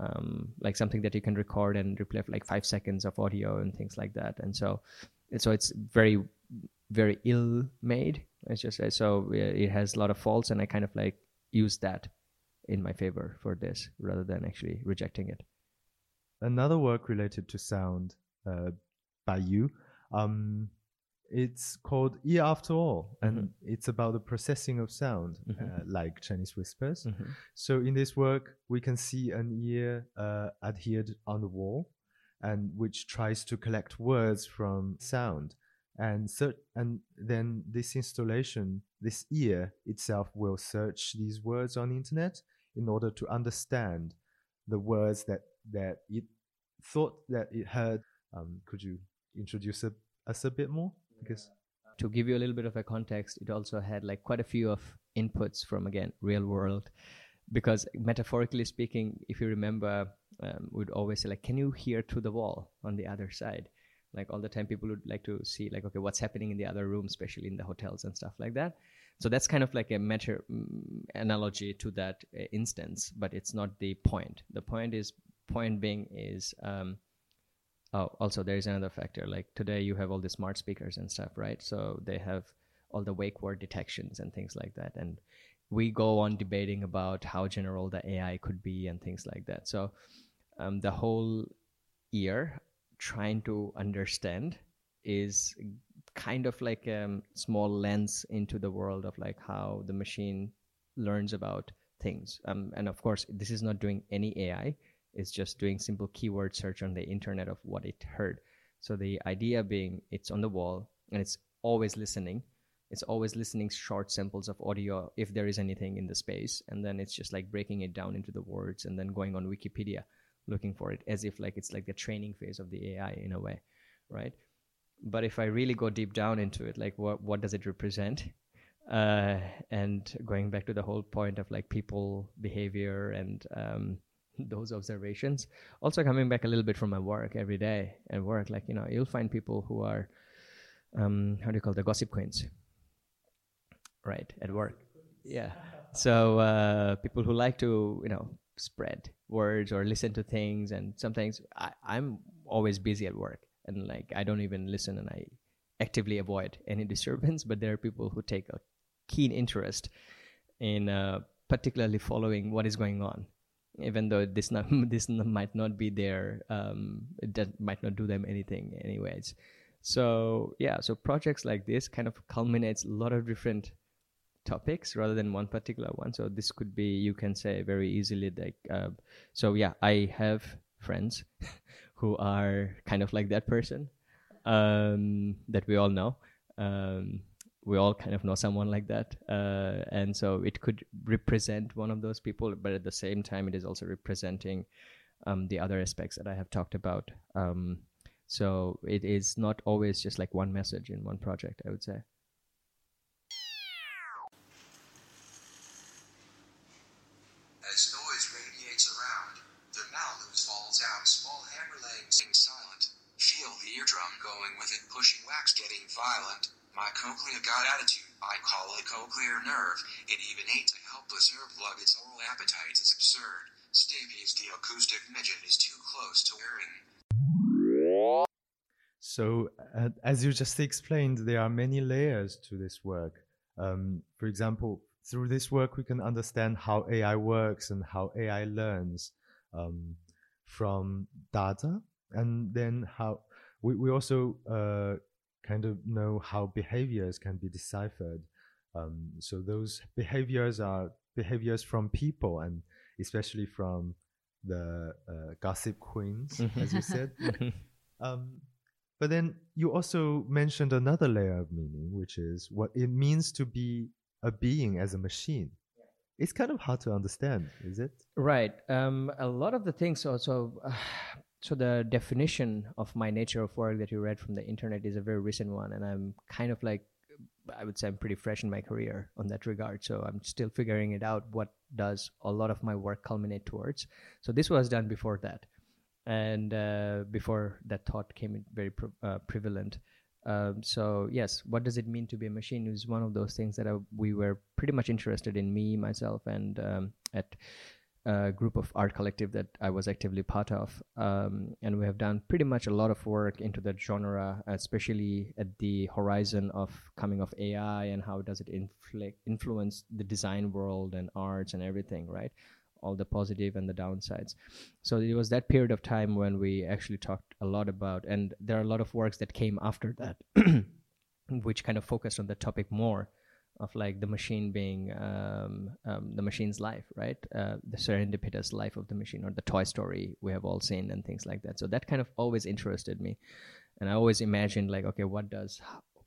[0.00, 3.58] um, like something that you can record and replay for like five seconds of audio
[3.58, 4.36] and things like that.
[4.38, 4.80] And so,
[5.38, 6.22] so it's very
[6.90, 8.22] very ill made.
[8.48, 9.30] Let's just say so.
[9.32, 11.16] It has a lot of faults, and I kind of like
[11.52, 12.08] use that
[12.68, 15.40] in my favor for this rather than actually rejecting it.
[16.40, 18.14] Another work related to sound
[18.46, 18.70] uh,
[19.26, 19.70] by you.
[20.12, 20.68] Um,
[21.30, 23.52] it's called Ear After All, and Mhm.
[23.60, 25.80] it's about the processing of sound, Mhm.
[25.80, 27.04] uh, like Chinese whispers.
[27.04, 27.34] Mhm.
[27.54, 31.90] So in this work, we can see an ear uh, adhered on the wall,
[32.40, 35.54] and which tries to collect words from sound,
[35.98, 36.30] and
[36.74, 42.42] and then this installation, this ear itself, will search these words on the internet
[42.78, 44.14] in order to understand
[44.66, 46.24] the words that that it
[46.82, 48.02] thought that it heard.
[48.36, 48.98] Um, could you
[49.36, 49.92] introduce a,
[50.26, 50.92] us a bit more?
[51.20, 51.50] Because
[51.98, 54.44] to give you a little bit of a context, it also had like quite a
[54.54, 54.80] few of
[55.16, 56.90] inputs from again real world,
[57.52, 60.08] because metaphorically speaking, if you remember,
[60.42, 63.68] um, we'd always say like, "Can you hear through the wall on the other side?"
[64.14, 66.64] Like all the time, people would like to see like, okay, what's happening in the
[66.64, 68.78] other room, especially in the hotels and stuff like that.
[69.20, 73.54] So that's kind of like a meta mm, analogy to that uh, instance, but it's
[73.54, 74.42] not the point.
[74.52, 75.12] The point is
[75.48, 76.98] point being is um,
[77.94, 81.10] oh also there is another factor like today you have all the smart speakers and
[81.10, 81.62] stuff right?
[81.62, 82.44] So they have
[82.90, 84.92] all the wake word detections and things like that.
[84.96, 85.18] And
[85.70, 89.68] we go on debating about how general the ai could be and things like that.
[89.68, 89.90] So
[90.58, 91.44] um, the whole
[92.12, 92.60] ear
[92.98, 94.58] trying to understand
[95.04, 95.54] is
[96.18, 100.50] kind of like a um, small lens into the world of like how the machine
[100.96, 101.70] learns about
[102.02, 102.40] things.
[102.44, 104.76] Um, and of course this is not doing any ai
[105.14, 108.40] it's just doing simple keyword search on the internet of what it heard.
[108.80, 112.42] So the idea being it's on the wall and it's always listening.
[112.90, 116.62] It's always listening short samples of audio if there is anything in the space.
[116.68, 119.46] And then it's just like breaking it down into the words and then going on
[119.46, 120.04] wikipedia
[120.46, 123.32] looking for it as if like it's like the training phase of the ai in
[123.32, 123.60] a way
[124.08, 124.32] right
[125.02, 128.24] but if i really go deep down into it like what what does it represent?
[128.90, 129.38] Uh,
[129.70, 133.98] and going back to the whole point of like people behavior and um,
[134.38, 135.46] those observations
[135.82, 138.72] also coming back a little bit from my work every day at work like you
[138.72, 140.08] know you'll find people who are
[140.96, 142.46] um, how do you call the gossip queens.
[144.04, 144.78] Right at work.
[145.24, 145.52] Yeah.
[145.92, 150.94] So uh, people who like to you know spread words or listen to things and
[150.96, 155.24] sometimes I, i'm always busy at work and like i don't even listen and i
[155.80, 158.60] actively avoid any disturbance but there are people who take a
[159.08, 159.88] keen interest
[160.60, 163.26] in uh, particularly following what is going on.
[163.80, 168.24] Even though this not this might not be their um, that might not do them
[168.28, 169.34] anything anyways.
[169.80, 173.72] So yeah so projects like this kind of culminates a lot of different
[174.44, 176.12] topics rather than one particular one.
[176.12, 178.90] So this could be you can say very easily like uh,
[179.32, 180.42] so yeah i have
[180.78, 181.24] friends
[181.98, 183.88] who are kind of like that person
[184.46, 186.16] um, that we all know.
[186.56, 187.20] Um,
[187.64, 189.16] we all kind of know someone like that.
[189.28, 193.48] Uh, and so it could represent one of those people but at the same time
[193.48, 194.64] it is also representing
[195.26, 197.10] um, the other aspects that i have talked about.
[197.34, 197.78] Um,
[198.28, 201.96] so it is not always just like one message in one project i would say
[207.64, 209.40] As noise radiates around,
[209.72, 212.90] the malleus falls out, small hammer laying silent.
[213.18, 216.48] Feel the eardrum going with it, pushing wax getting violent.
[216.74, 219.78] My cochlea got attitude, I call it cochlear nerve.
[220.08, 223.52] It even ate a helpless herb plug, its oral appetite is absurd.
[223.72, 226.74] Stapes the acoustic midget is too close to hearing.
[229.00, 233.14] So, uh, as you just explained, there are many layers to this work.
[233.58, 238.44] Um, for example, through this work, we can understand how AI works and how AI
[238.44, 239.12] learns
[239.52, 239.96] um,
[240.44, 241.80] from data,
[242.12, 243.20] and then how
[243.62, 244.96] we, we also uh,
[245.42, 248.22] kind of know how behaviors can be deciphered.
[248.78, 252.62] Um, so those behaviors are behaviors from people, and
[253.00, 253.94] especially from
[254.44, 257.12] the uh, gossip queens, as you said.
[258.00, 258.40] Um,
[259.00, 263.44] but then you also mentioned another layer of meaning, which is what it means to
[263.44, 263.88] be
[264.22, 265.50] a being as a machine.
[266.18, 267.92] It's kind of hard to understand, is it?
[268.16, 268.52] Right.
[268.68, 270.52] Um, a lot of the things also.
[270.64, 270.72] Uh,
[271.40, 274.96] so the definition of my nature of work that you read from the internet is
[274.96, 276.82] a very recent one, and I'm kind of like,
[277.58, 279.84] I would say I'm pretty fresh in my career on that regard.
[279.84, 281.24] So I'm still figuring it out.
[281.32, 283.86] What does a lot of my work culminate towards?
[284.20, 285.46] So this was done before that,
[286.06, 289.78] and uh, before that thought came very pre- uh, prevalent.
[290.26, 293.34] Um, so yes, what does it mean to be a machine is one of those
[293.34, 297.34] things that I, we were pretty much interested in me, myself, and um, at
[298.08, 301.98] uh, group of art collective that I was actively part of, um, and we have
[301.98, 306.70] done pretty much a lot of work into that genre, especially at the horizon of
[306.96, 311.62] coming of AI and how does it inflict, influence the design world and arts and
[311.62, 312.32] everything, right?
[312.82, 314.34] All the positive and the downsides.
[314.82, 318.32] So it was that period of time when we actually talked a lot about, and
[318.40, 320.16] there are a lot of works that came after that,
[321.42, 323.10] which kind of focused on the topic more
[323.60, 327.16] of like the machine being um, um, the machine's life, right?
[327.34, 330.90] Uh, the serendipitous life of the machine, or the Toy Story we have all seen,
[330.90, 331.58] and things like that.
[331.58, 333.18] So that kind of always interested me,
[333.80, 335.60] and I always imagined like, okay, what does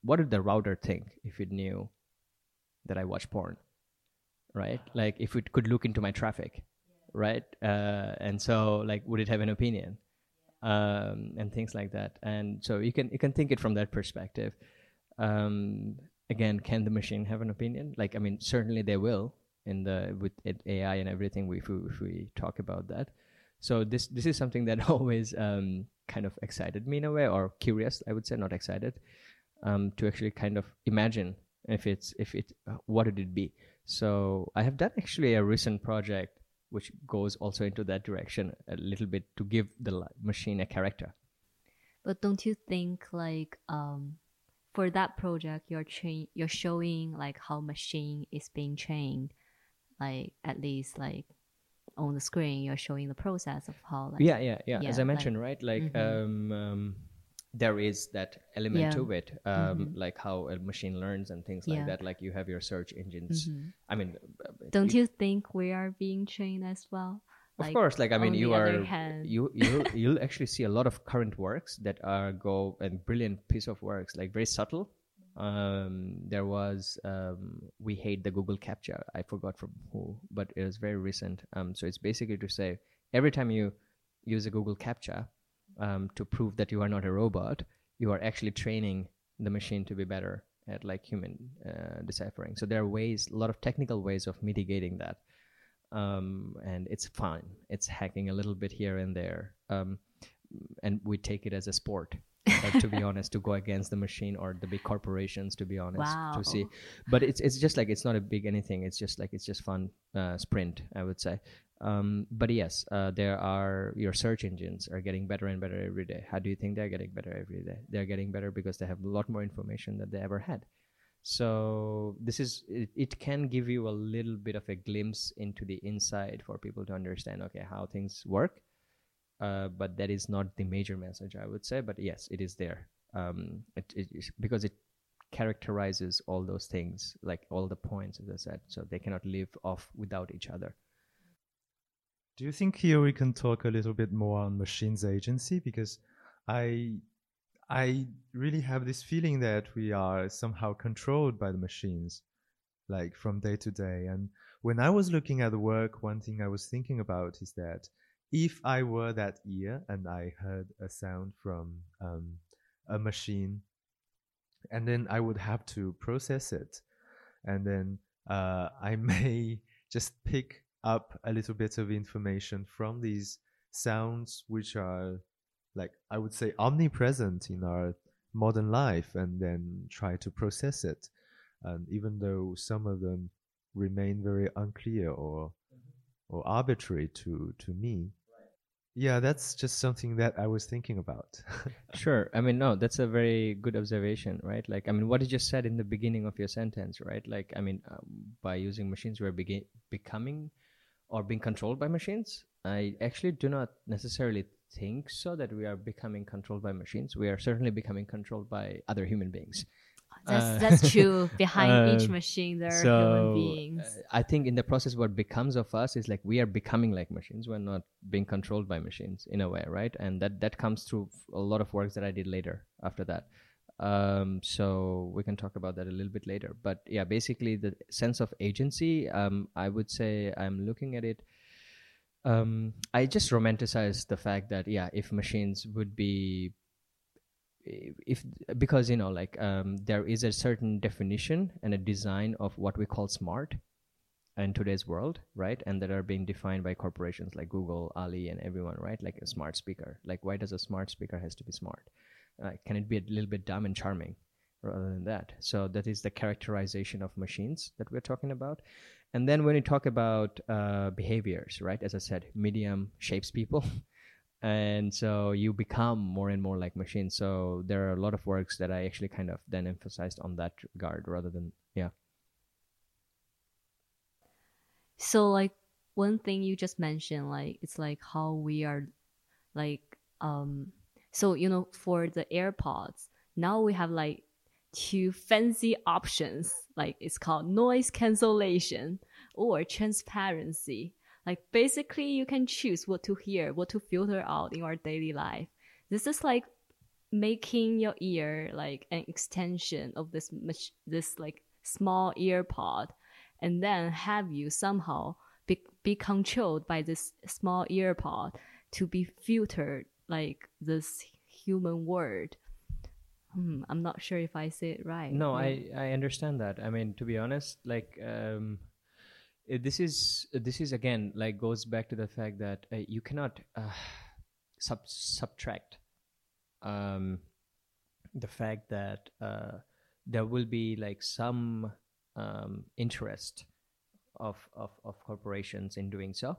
[0.04, 1.89] what did the router think if it knew
[2.88, 3.58] that I watch porn,
[4.54, 4.82] right?
[4.93, 6.64] Like if it could look into my traffic,
[7.14, 7.43] right?
[7.62, 9.97] Uh, and so like, would it have an opinion,
[10.64, 12.18] um, and things like that?
[12.24, 14.54] And so you can you can think it from that perspective.
[15.20, 15.97] Um,
[16.32, 17.93] again, can the machine have an opinion?
[17.97, 20.34] Like, I mean, certainly they will in the with
[20.65, 21.45] AI and everything.
[21.45, 23.09] We, if we if we talk about that,
[23.59, 27.27] so this this is something that always um, kind of excited me in a way,
[27.27, 28.93] or curious, I would say, not excited,
[29.61, 31.36] um, to actually kind of imagine
[31.67, 33.53] if it's if it uh, what would it be.
[33.86, 36.39] So I have done actually a recent project
[36.71, 41.13] which goes also into that direction a little bit to give the machine a character.
[42.03, 44.15] But don't you think like um
[44.74, 49.34] for that project you're train you're showing like how machine is being trained
[49.99, 51.26] like at least like
[51.97, 54.97] on the screen you're showing the process of how like yeah yeah yeah, yeah, as
[54.97, 56.24] i like- mentioned right like Mhm.
[56.24, 56.95] um, um
[57.53, 58.91] there is that element Yeah.
[58.91, 59.91] to it um Mhm.
[59.95, 61.86] like how a machine learns and things like Yeah.
[61.86, 63.74] that like you have your search engines Mhm.
[63.89, 64.15] i mean
[64.45, 67.22] uh, don't you think we are being trained as well
[67.62, 68.70] of Like, course like i mean you are
[69.34, 73.39] you you you'll actually see a lot of current works that are go and brilliant
[73.47, 74.86] piece of works like very subtle.
[75.38, 78.97] Um there was um we hate the google captcha.
[79.16, 81.43] I forgot from who but it was very recent.
[81.53, 82.80] Um so it's basically to say
[83.14, 83.72] every time you
[84.26, 85.28] use a google captcha
[85.80, 87.64] um, to prove that you are not a robot
[87.97, 89.07] you are actually training
[89.39, 92.55] the machine to be better at like human uh, deciphering.
[92.57, 95.18] So there are ways a lot of technical ways of mitigating that
[95.92, 97.44] um, and it's fun.
[97.70, 99.98] It's hacking a little bit here and there, um,
[100.84, 102.16] and we take it as a sport.
[102.48, 105.56] uh, to be honest, to go against the machine or the big corporations.
[105.58, 106.34] To be honest, wow.
[106.36, 106.66] to see,
[107.10, 108.84] but it's it's just like it's not a big anything.
[108.84, 111.39] It's just like it's just fun uh, sprint, I would say.
[111.82, 116.06] Um, but yes, uh, there are your search engines are getting better and better every
[116.06, 116.26] day.
[116.30, 117.80] How do you think they're getting better every day?
[117.89, 120.66] They're getting better because they have a lot more information than they ever had
[121.24, 125.65] so this is it, it can give you a little bit of a glimpse into
[125.65, 128.59] the inside for people to understand okay how things work.
[129.39, 131.82] Uh, but that is not the major message i would say.
[131.82, 132.88] But yes it is there.
[133.13, 134.07] Um, it, it
[134.39, 134.74] because it
[135.32, 138.59] characterizes all those things like all the points as i said.
[138.67, 140.76] So they cannot live off without each other.
[142.38, 145.59] Do you think here we can talk a little bit more on machines agency?
[145.59, 145.99] Because
[146.47, 146.95] I
[147.72, 152.22] I really have this feeling that we are somehow controlled by the machines
[152.89, 154.07] like from day to day.
[154.07, 154.28] And
[154.61, 157.88] when I was looking at the work one thing I was thinking about is that
[158.34, 162.34] if I were that ear and I heard a sound from um,
[162.89, 163.61] a machine
[164.69, 166.82] and then I would have to process it
[167.45, 167.99] and then
[168.30, 169.59] uh, I may
[169.89, 173.38] just pick up a little bit of information from these
[173.72, 175.22] sounds which are
[175.76, 177.95] like I would say omnipresent in our
[178.34, 181.09] modern life and then try to process it
[181.63, 183.30] and even though some of them
[183.76, 185.51] remain very unclear or
[186.30, 188.09] or arbitrary to to me
[188.95, 191.41] yeah that's just something that I was thinking about
[191.93, 192.30] Sure.
[192.34, 194.67] I mean, no, that's a very good observation, right?
[194.69, 197.26] Like, I mean, what you just said in the beginning of your sentence, right?
[197.28, 197.99] Like, I mean, um,
[198.41, 200.49] by using machines, we're begin- becoming
[201.09, 202.45] or being controlled by machines.
[202.63, 207.15] I actually do not necessarily think so that we are becoming controlled by machines.
[207.15, 209.65] We are certainly becoming controlled by other human beings.
[210.28, 214.45] that's Uh, that's true behind each um, machine there are human beings uh, I think
[214.45, 217.47] in the process, what becomes of us is like we are becoming like machines.
[217.47, 219.95] We're not being controlled by machines in a way, right?
[219.99, 223.28] And that that comes through a lot of works that I did later after that.
[223.80, 226.55] Um, so we can talk about that a little bit later.
[226.61, 229.09] But yeah, basically the sense of agency.
[229.09, 231.24] Um, I would say I'm looking at it.
[232.24, 236.53] Um, I just romanticize the fact that yeah, if machines would be
[237.63, 238.24] if
[238.57, 242.78] because you know like um, there is a certain definition and a design of what
[242.78, 243.55] we call smart
[244.38, 245.61] in today's world right?
[245.65, 249.01] And that are being defined by corporations like google ali and everyone right?
[249.01, 249.99] Like a smart speaker.
[250.05, 251.89] Like why does a smart speaker has to be smart?
[252.43, 254.15] Uh, can it be a little bit dumb and charming
[254.63, 255.34] rather than that?
[255.39, 258.61] So that is the characterization of machines that we're talking about
[259.14, 261.82] And then when you talk about uh, behaviors, right?
[261.84, 263.64] As I said, medium shapes people.
[264.41, 267.16] and so you become more and more like machines.
[267.16, 270.38] So there are a lot of works that I actually kind of then emphasized on
[270.38, 271.89] that regard rather than, yeah.
[274.97, 275.51] So like
[275.95, 278.88] one thing you just mentioned, like it's like how we are
[279.53, 279.82] like
[280.22, 280.68] um
[281.12, 284.24] so you know for the AirPods, now we have like
[284.74, 286.53] two fancy options.
[286.76, 288.99] Like it's called noise cancellation
[289.36, 290.93] or transparency.
[291.26, 295.13] Like basically you can choose what to hear, what to filter out in our daily
[295.13, 295.47] life.
[295.89, 296.45] This is like
[297.11, 302.93] making your ear like an extension of this mach- this like small ear pod
[303.41, 305.13] and then have you somehow
[305.45, 308.32] be, be controlled by this small ear pod
[308.72, 312.38] to be filtered like this human word
[313.34, 316.59] hmm, i'm not sure if i say it right No, I I understand that.
[316.59, 318.59] I mean, to be honest, like um,
[319.49, 323.01] eh, this is this is again like goes back to the fact that uh, you
[323.01, 323.71] cannot uh,
[324.59, 325.77] sub subtract
[326.61, 327.19] um,
[328.13, 329.59] the fact that uh,
[330.05, 331.71] there will be like some
[332.15, 333.45] um, interest
[334.19, 336.38] of, of of corporations in doing so.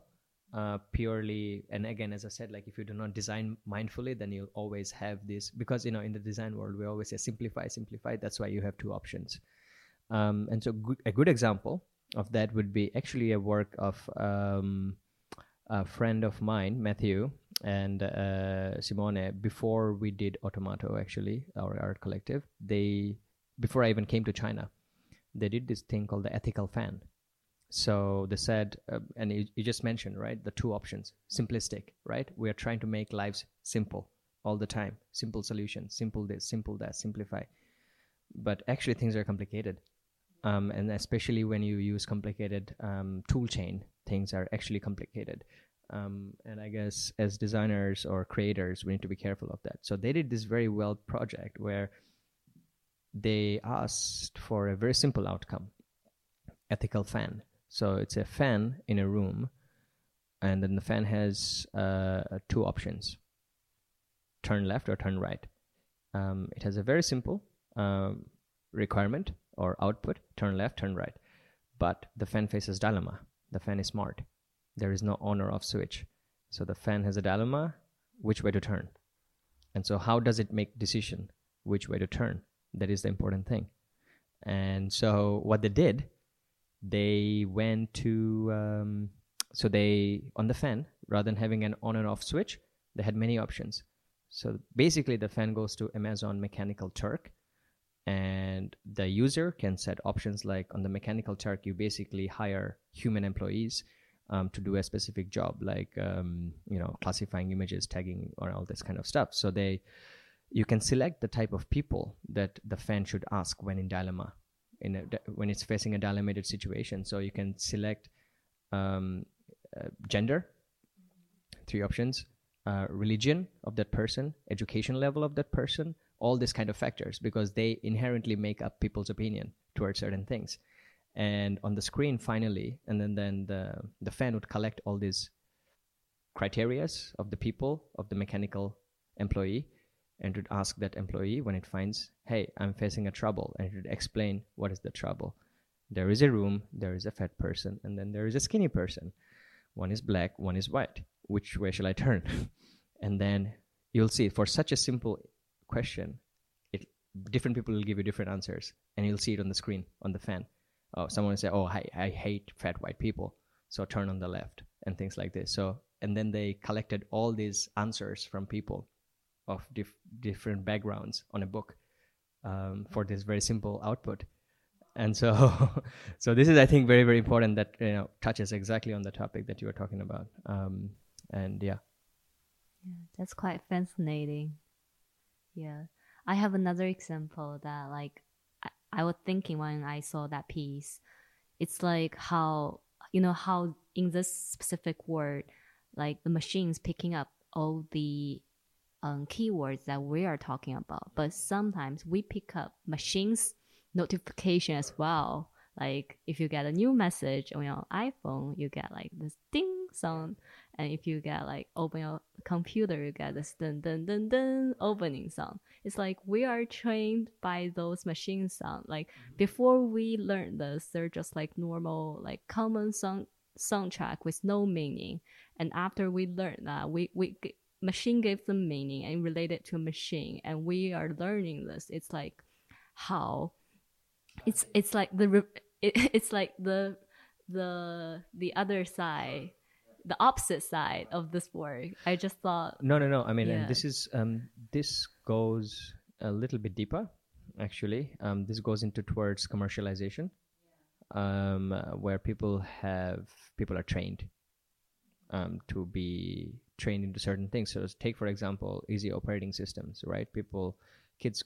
[0.52, 4.30] Uh, purely and again as i said like if you do not design mindfully then
[4.30, 7.66] you'll always have this because you know in the design world we always say simplify
[7.66, 8.16] simplify.
[8.16, 9.40] That's why you have two options.
[10.10, 11.82] Um, and so good, a good example
[12.16, 14.96] of that would be actually a work of um,
[15.68, 17.30] a friend of mine matthew
[17.64, 22.42] and uh, simone before we did automato actually our art collective.
[22.60, 23.16] They
[23.58, 24.68] before i even came to china
[25.34, 27.00] they did this thing called the ethical fan
[27.74, 32.28] so they said, uh, and you, you just mentioned, right, the two options simplistic, right?
[32.36, 34.10] We are trying to make lives simple
[34.44, 37.44] all the time, simple solutions, simple this, simple that, simplify.
[38.34, 39.78] But actually, things are complicated.
[40.44, 45.42] Um, and especially when you use complicated um, tool chain, things are actually complicated.
[45.88, 49.78] Um, and I guess as designers or creators, we need to be careful of that.
[49.80, 51.90] So they did this very well project where
[53.14, 55.70] they asked for a very simple outcome
[56.70, 57.40] ethical fan.
[57.72, 59.48] So it's a fan in a room,
[60.42, 62.20] and then the fan has uh,
[62.50, 63.16] two options
[64.42, 65.46] turn left or turn right.
[66.12, 67.42] Um, it has a very simple
[67.76, 68.26] um,
[68.72, 71.14] requirement or output turn left, turn right.
[71.78, 73.20] But the fan faces dilemma.
[73.52, 74.20] The fan is smart.
[74.76, 76.04] There is no on or off switch.
[76.50, 77.76] So the fan has a dilemma
[78.20, 78.90] which way to turn.
[79.74, 81.30] And so, how does it make decision
[81.62, 82.42] which way to turn?
[82.74, 83.68] That is the important thing.
[84.42, 86.04] And so, what they did
[86.82, 89.10] they went to um,
[89.54, 92.58] so they on the fan rather than having an on and off switch
[92.94, 93.82] they had many options.
[94.30, 97.30] So basically the fan goes to amazon mechanical turk
[98.06, 103.24] and the user can set options like on the mechanical turk you basically hire human
[103.24, 103.84] employees
[104.30, 108.64] um, to do a specific job like um, you know classifying images tagging or all
[108.64, 109.28] this kind of stuff.
[109.32, 109.80] So they
[110.50, 114.34] you can select the type of people that the fan should ask when in dilemma
[114.82, 117.04] in a, when it's facing a dilemmated situation.
[117.04, 118.08] So you can select
[118.72, 119.24] um,
[119.76, 120.46] uh, gender,
[121.66, 122.26] three options,
[122.66, 127.18] uh, religion of that person, education level of that person, all these kind of factors
[127.18, 130.58] because they inherently make up people's opinion towards certain things.
[131.14, 135.30] And on the screen, finally, and then then the the fan would collect all these
[136.34, 138.78] criterias of the people of the mechanical
[139.18, 139.66] employee
[140.22, 143.74] and would ask that employee when it finds, hey, I'm facing a trouble, and it
[143.74, 145.34] would explain what is the trouble.
[145.90, 148.68] There is a room, there is a fat person, and then there is a skinny
[148.68, 149.12] person.
[149.74, 151.00] One is black, one is white.
[151.22, 152.22] Which way shall I turn?
[153.02, 153.52] and then
[153.92, 155.18] you'll see for such a simple
[155.66, 156.18] question,
[156.72, 156.86] it
[157.30, 160.12] different people will give you different answers, and you'll see it on the screen on
[160.12, 160.46] the fan.
[160.96, 163.34] Oh, someone will say, "Oh, I, I hate fat white people,"
[163.70, 165.52] so turn on the left, and things like this.
[165.52, 168.88] So, and then they collected all these answers from people
[169.48, 171.76] of dif- different backgrounds on a book
[172.44, 174.24] um, for this very simple output
[174.96, 175.32] and so
[176.18, 179.10] so this is i think very very important that you know touches exactly on the
[179.10, 180.90] topic that you were talking about um,
[181.30, 181.78] and yeah
[182.84, 184.54] Yeah, that's quite fascinating.
[185.54, 185.84] Yeah.
[186.26, 188.22] I have another example that like
[188.62, 191.00] I, I was thinking when I saw that piece.
[191.60, 192.80] It's like how
[193.12, 195.44] you know how in this specific word,
[195.96, 198.40] like the machine's picking up all the
[199.02, 203.54] um, keywords that we are talking about, but sometimes we pick up machines
[203.94, 205.50] notification as well.
[205.78, 209.86] Like if you get a new message on your iPhone, you get like this ding
[209.92, 210.36] sound,
[210.78, 214.74] And if you get like open your computer, you get this dun dun dun dun
[214.80, 215.60] opening sound.
[215.84, 218.84] It's like we are trained by those machine sound.
[218.86, 223.26] Like before we learn this, they're just like normal, like common sound
[223.58, 225.20] soundtrack with no meaning.
[225.58, 227.36] And after we learn that, we we
[227.82, 231.86] machine gives them meaning and relate it to a machine, and we are learning this.
[231.90, 232.42] It's like
[232.94, 233.52] how
[234.46, 235.44] it's it's like the
[235.82, 236.96] it, it's like the
[237.48, 239.50] the the other side
[240.04, 243.22] the opposite side of this work i just thought No, no, no.
[243.24, 243.54] I mean, Yeah.
[243.54, 247.08] and this is um, this goes a little bit deeper,
[247.58, 248.10] actually.
[248.20, 250.30] Um, this goes into towards commercialization,
[251.14, 251.70] um,
[252.00, 253.26] where people have
[253.56, 254.24] people are trained
[255.32, 257.72] um, to be trained into certain things.
[257.72, 260.32] So, take for example, easy operating systems, right?
[260.32, 260.76] People,
[261.18, 261.42] kids,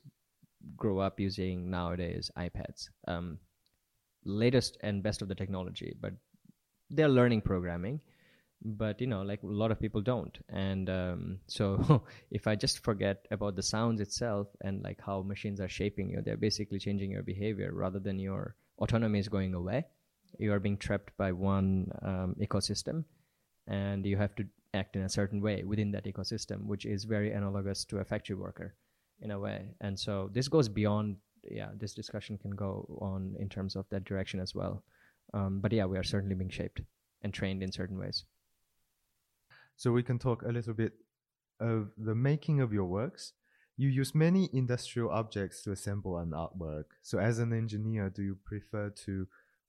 [0.76, 3.39] grow up using nowadays iPads, um,
[4.24, 6.12] latest and best of the technology, but
[6.91, 8.01] they're learning programming
[8.62, 12.82] but you know like a lot of people don't and um, so if i just
[12.82, 17.11] forget about the sounds itself and like how machines are shaping you they're basically changing
[17.11, 19.84] your behavior rather than your autonomy is going away
[20.39, 23.05] you are being trapped by one um, ecosystem
[23.69, 24.45] and you have to
[24.75, 28.37] act in a certain way within that ecosystem which is very analogous to a factory
[28.37, 28.75] worker
[29.21, 31.17] in a way and so this goes beyond
[31.51, 34.83] yeah this discussion can go on in terms of that direction as well
[35.35, 36.81] um, but yeah we are certainly being shaped
[37.23, 38.25] and trained in certain ways
[39.77, 40.95] So we can talk a little bit
[41.61, 43.35] of the making of your works.
[43.77, 46.85] You use many industrial objects to assemble an artwork.
[47.03, 49.27] So as an engineer, do you prefer to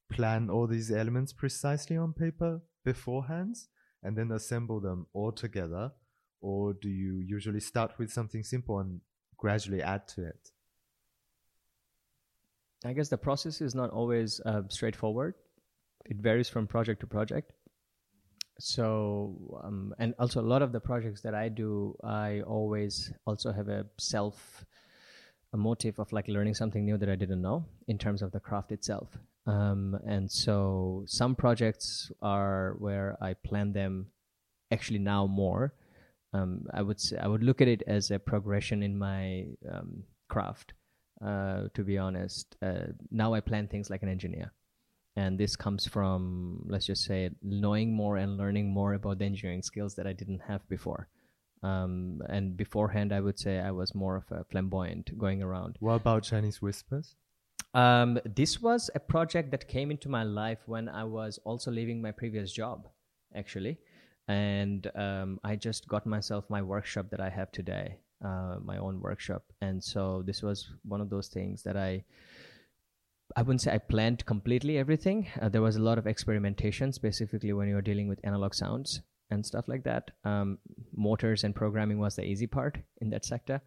[0.09, 3.57] plan all these elements precisely on paper beforehand
[4.03, 5.91] and then assemble them all together?
[6.41, 9.01] Or do you usually start with something simple and
[9.37, 10.51] gradually add to it?
[12.85, 15.33] I guess the process is not always uh, straightforward.
[16.05, 17.53] It varies from project to project.
[18.59, 23.51] So, um, and also a lot of the projects that I do, I always also
[23.51, 24.65] have a self
[25.53, 28.39] a motive of like learning something new that I didn't know in terms of the
[28.39, 29.17] craft itself.
[29.47, 34.07] Um, and so some projects are where I plan them
[34.71, 35.73] actually now more.
[36.33, 40.03] Um, I would say I would look at it as a progression in my um,
[40.27, 40.73] craft.
[41.25, 44.51] Uh, to be honest, uh, now I plan things like an engineer,
[45.15, 49.63] and this comes from let's just say knowing more and learning more about the engineering
[49.63, 51.07] skills that I didn't have before.
[51.63, 55.77] Um, and beforehand, I would say I was more of a flamboyant going around.
[55.79, 57.15] What about Chinese whispers?
[57.77, 62.01] Um, this was a project that came into my life when I was also leaving
[62.01, 62.87] my previous job,
[63.35, 63.77] actually.
[64.27, 68.99] And um, I just got myself my workshop that I have today, uh, my own
[68.99, 69.43] workshop.
[69.61, 72.03] And so this was one of those things that I,
[73.35, 75.27] I wouldn't say I planned completely everything.
[75.39, 79.45] Uh, there was a lot of experimentation, specifically when you're dealing with analog sounds and
[79.45, 80.09] stuff like that.
[80.23, 80.57] Um,
[80.95, 83.61] motors and programming was the easy part in that sector.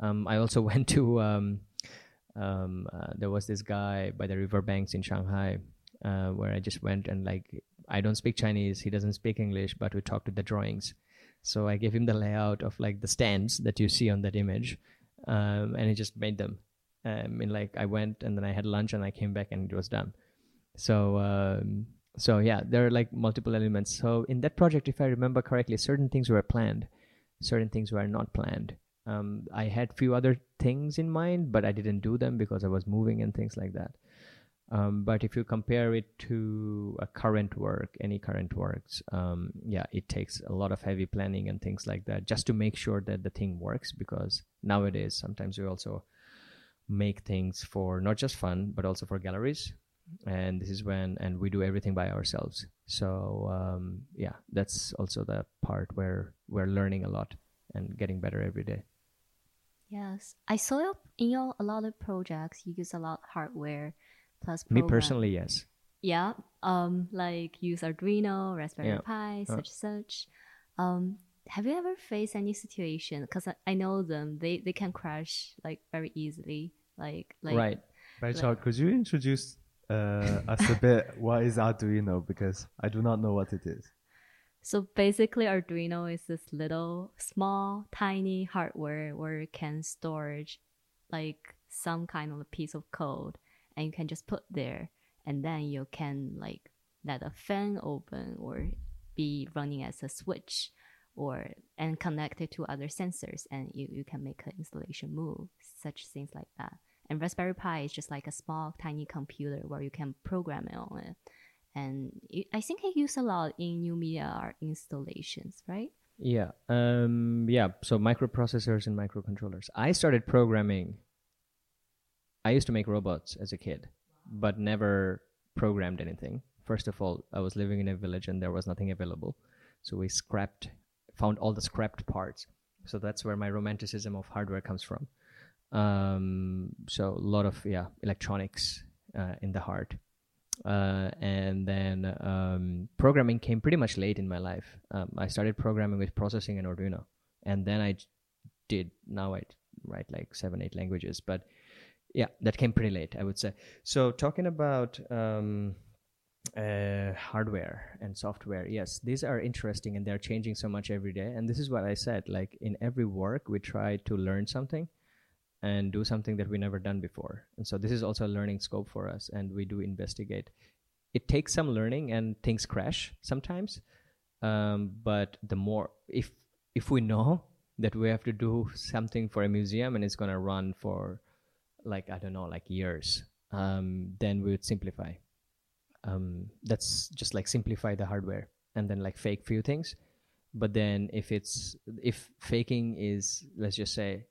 [0.00, 1.60] Um, I also went to um,
[2.36, 5.58] um, uh, there was this guy by the riverbanks in Shanghai
[6.04, 9.74] uh, where I just went and like I don't speak Chinese, he doesn't speak English,
[9.74, 10.94] but we talked to the drawings.
[11.42, 14.36] So I gave him the layout of like the stands that you see on that
[14.36, 14.78] image,
[15.26, 16.58] um, and he just made them.
[17.04, 19.70] Um, and like I went and then I had lunch and I came back and
[19.70, 20.14] it was done.
[20.76, 23.98] So um, so yeah, there are like multiple elements.
[23.98, 26.86] So in that project, if I remember correctly, certain things were planned,
[27.40, 28.76] certain things were not planned.
[29.06, 32.68] Um, I had few other things in mind, but I didn't do them because I
[32.68, 33.92] was moving and things like that.
[34.70, 39.84] Um, but if you compare it to a current work, any current works, um, yeah,
[39.92, 43.02] it takes a lot of heavy planning and things like that just to make sure
[43.02, 43.92] that the thing works.
[43.92, 46.04] Because nowadays, sometimes we also
[46.88, 49.74] make things for not just fun, but also for galleries.
[50.26, 52.66] And this is when, and we do everything by ourselves.
[52.86, 57.34] So um, yeah, that's also the part where we're learning a lot
[57.74, 58.84] and getting better every day.
[59.92, 63.92] Yes, I saw in your a lot of projects you use a lot of hardware
[64.42, 64.64] plus.
[64.70, 65.66] Me personally, yes.
[66.00, 66.32] yeah,
[66.62, 69.04] um, like use Arduino, Raspberry Yeah.
[69.04, 69.56] Pi, Uh.
[69.56, 70.28] such such.
[70.78, 73.20] Um, have you ever faced any situation?
[73.20, 76.72] Because I, I know them, they they can crash like very easily.
[76.96, 77.78] Like like right.
[78.22, 79.58] Baichao, could you introduce
[79.90, 82.26] uh, us a bit what is Arduino?
[82.26, 83.84] Because I do not know what it is.
[84.62, 90.60] So basically, Arduino is this little, small, tiny hardware where you can storage
[91.10, 93.36] like some kind of a piece of code,
[93.76, 94.90] and you can just put there,
[95.26, 96.70] and then you can like
[97.04, 98.70] let a fan open or
[99.16, 100.70] be running as a switch,
[101.16, 105.48] or and connect it to other sensors, and you you can make an installation move,
[105.82, 106.74] such things like that.
[107.10, 110.76] And Raspberry Pi is just like a small, tiny computer where you can program it
[110.76, 111.16] on it
[111.74, 112.12] and
[112.52, 115.90] I think I use a lot in new media art installations, right?
[116.18, 116.50] Yeah.
[116.68, 117.68] Um, yeah.
[117.82, 119.68] So microprocessors and microcontrollers.
[119.74, 120.98] I started programming.
[122.44, 123.88] I used to make robots as a kid,
[124.30, 125.22] but never
[125.56, 126.42] programmed anything.
[126.66, 129.36] First of all, I was living in a village and there was nothing available.
[129.82, 130.68] So we scrapped,
[131.14, 132.46] found all the scrapped parts.
[132.84, 135.06] So that's where my romanticism of hardware comes from.
[135.72, 138.84] Um, so a lot of, yeah, electronics
[139.18, 139.94] uh, in the heart.
[140.64, 144.76] Uh, and then um, programming came pretty much late in my life.
[144.90, 147.04] Um, I started programming with processing and Arduino,
[147.44, 147.96] and then I
[148.68, 148.90] did.
[149.06, 149.42] Now I
[149.84, 151.42] write like seven, eight languages, but
[152.14, 153.54] yeah, that came pretty late, I would say.
[153.84, 155.74] So talking about um,
[156.56, 161.32] uh, hardware and software, yes, these are interesting and they're changing so much every day.
[161.36, 162.24] And this is what I said.
[162.28, 164.88] Like in every work, we try to learn something
[165.62, 167.46] and do something that we never done before.
[167.56, 170.50] And so this is also a learning scope for us, and we do investigate.
[171.14, 173.80] It takes some learning, and things crash sometimes.
[174.42, 176.30] Um, but the more, if
[176.74, 177.44] if we know
[177.78, 181.20] that we have to do something for a museum and it's gonna run for,
[181.84, 185.12] like I don't know, like years, um, then we would simplify.
[186.04, 189.94] Um, that's just like simplify the hardware and then like fake few things.
[190.54, 194.26] But then if it's if faking is let's just say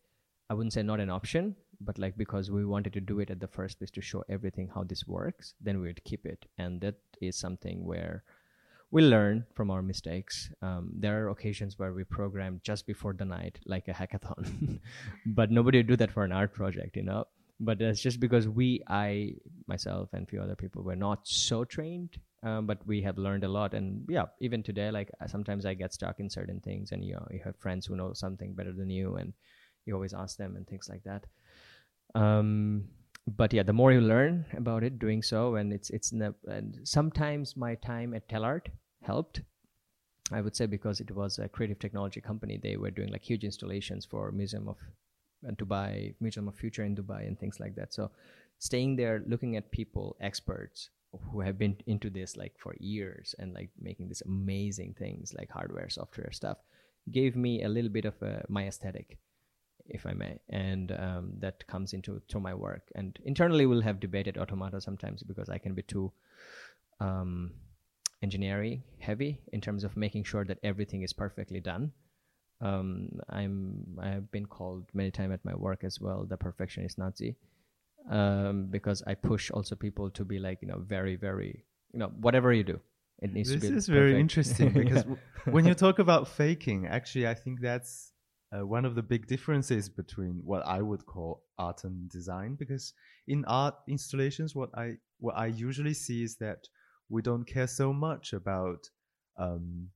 [0.52, 3.40] I wouldn't say not an option, but like because we wanted to do it at
[3.40, 6.46] the first place to show everything how this works, then we would keep it.
[6.58, 8.26] And that is something where
[8.92, 10.50] we learn from our mistakes.
[10.62, 14.82] Um, there are occasions where we program just before the night, like a hackathon,
[15.26, 17.24] but nobody would do that for an art project, you know.
[17.62, 19.36] But that's just because we, I,
[19.68, 22.18] myself, and a few other people were not so trained.
[22.44, 25.94] Um, but we have learned a lot, and yeah, even today, like sometimes I get
[25.94, 28.90] stuck in certain things, and you know, you have friends who know something better than
[28.90, 29.32] you, and
[29.86, 31.26] you always ask them and things like that.
[32.14, 32.86] Um,
[33.28, 36.80] but yeah the more you learn about it doing so and it's it's ne- and
[36.84, 38.68] sometimes my time at Tellart
[39.04, 39.42] helped
[40.32, 42.58] i would say because it was a creative technology company.
[42.62, 44.78] They were doing like huge installations for museum of
[45.48, 47.94] uh, dubai museum of future in dubai and things like that.
[47.94, 48.12] So
[48.60, 50.90] staying there looking at people experts
[51.32, 55.50] who have been into this like for years and like making these amazing things like
[55.52, 56.58] hardware software stuff
[57.12, 59.18] gave me a little bit of a, my aesthetic
[59.88, 62.90] if I may, and um, that comes into to my work.
[62.96, 66.12] And internally, we'll have debated automato sometimes because I can be too
[67.00, 67.52] um,
[68.22, 71.92] engineering heavy in terms of making sure that everything is perfectly done.
[72.62, 77.36] Um, I'm I've been called many times at my work as well the perfectionist Nazi
[78.10, 82.12] um, because I push also people to be like you know very very you know
[82.20, 82.80] whatever you do
[83.22, 85.16] it needs this to be This is very interesting because Yeah.
[85.54, 88.12] when you talk about faking, actually, I think that's
[88.54, 92.56] uh, one of the big differences between what I would call art and design.
[92.56, 92.94] Because
[93.28, 96.68] in art installations, what I what I usually see is that
[97.10, 98.90] we don't care so much about
[99.38, 99.90] um,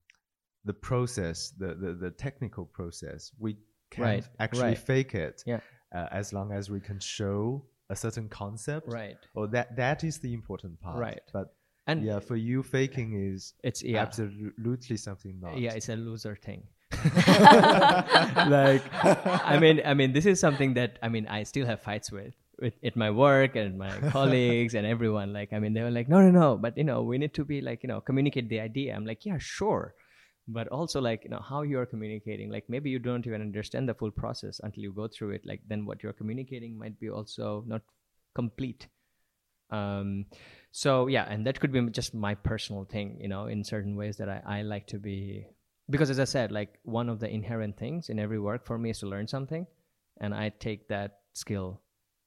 [0.64, 3.30] the process, the, the the technical process.
[3.38, 3.56] We
[3.90, 4.78] can Right, actually right.
[4.78, 5.60] fake it Yeah.
[5.94, 8.88] uh, as long as we can show a certain concept.
[8.88, 10.98] right Or that that is the important part.
[10.98, 11.20] Right.
[11.32, 11.54] But
[11.86, 15.58] and yeah, for you, faking is it's yeah absolutely something not.
[15.58, 16.64] yeah it's a loser thing
[18.48, 18.82] like
[19.44, 22.32] i mean i mean this is something that i mean i still have fights with
[22.58, 25.32] with at my work and my colleagues and everyone.
[25.32, 27.44] Like i mean they were like no no no but you know we need to
[27.44, 28.94] be like you know communicate the idea.
[28.94, 29.94] I'm like yeah sure.
[30.48, 33.94] But also like you know how you're communicating like maybe you don't even understand the
[33.94, 35.42] full process until you go through it.
[35.44, 37.82] Like then what you're communicating might be also not
[38.34, 38.86] complete.
[39.70, 40.26] Um
[40.70, 44.18] so yeah and that could be just my personal thing you know in certain ways
[44.18, 45.46] that i, I like to be
[45.88, 48.90] because as i said like one of the inherent things in every work for me
[48.90, 49.66] is to learn something
[50.20, 51.80] and i take that skill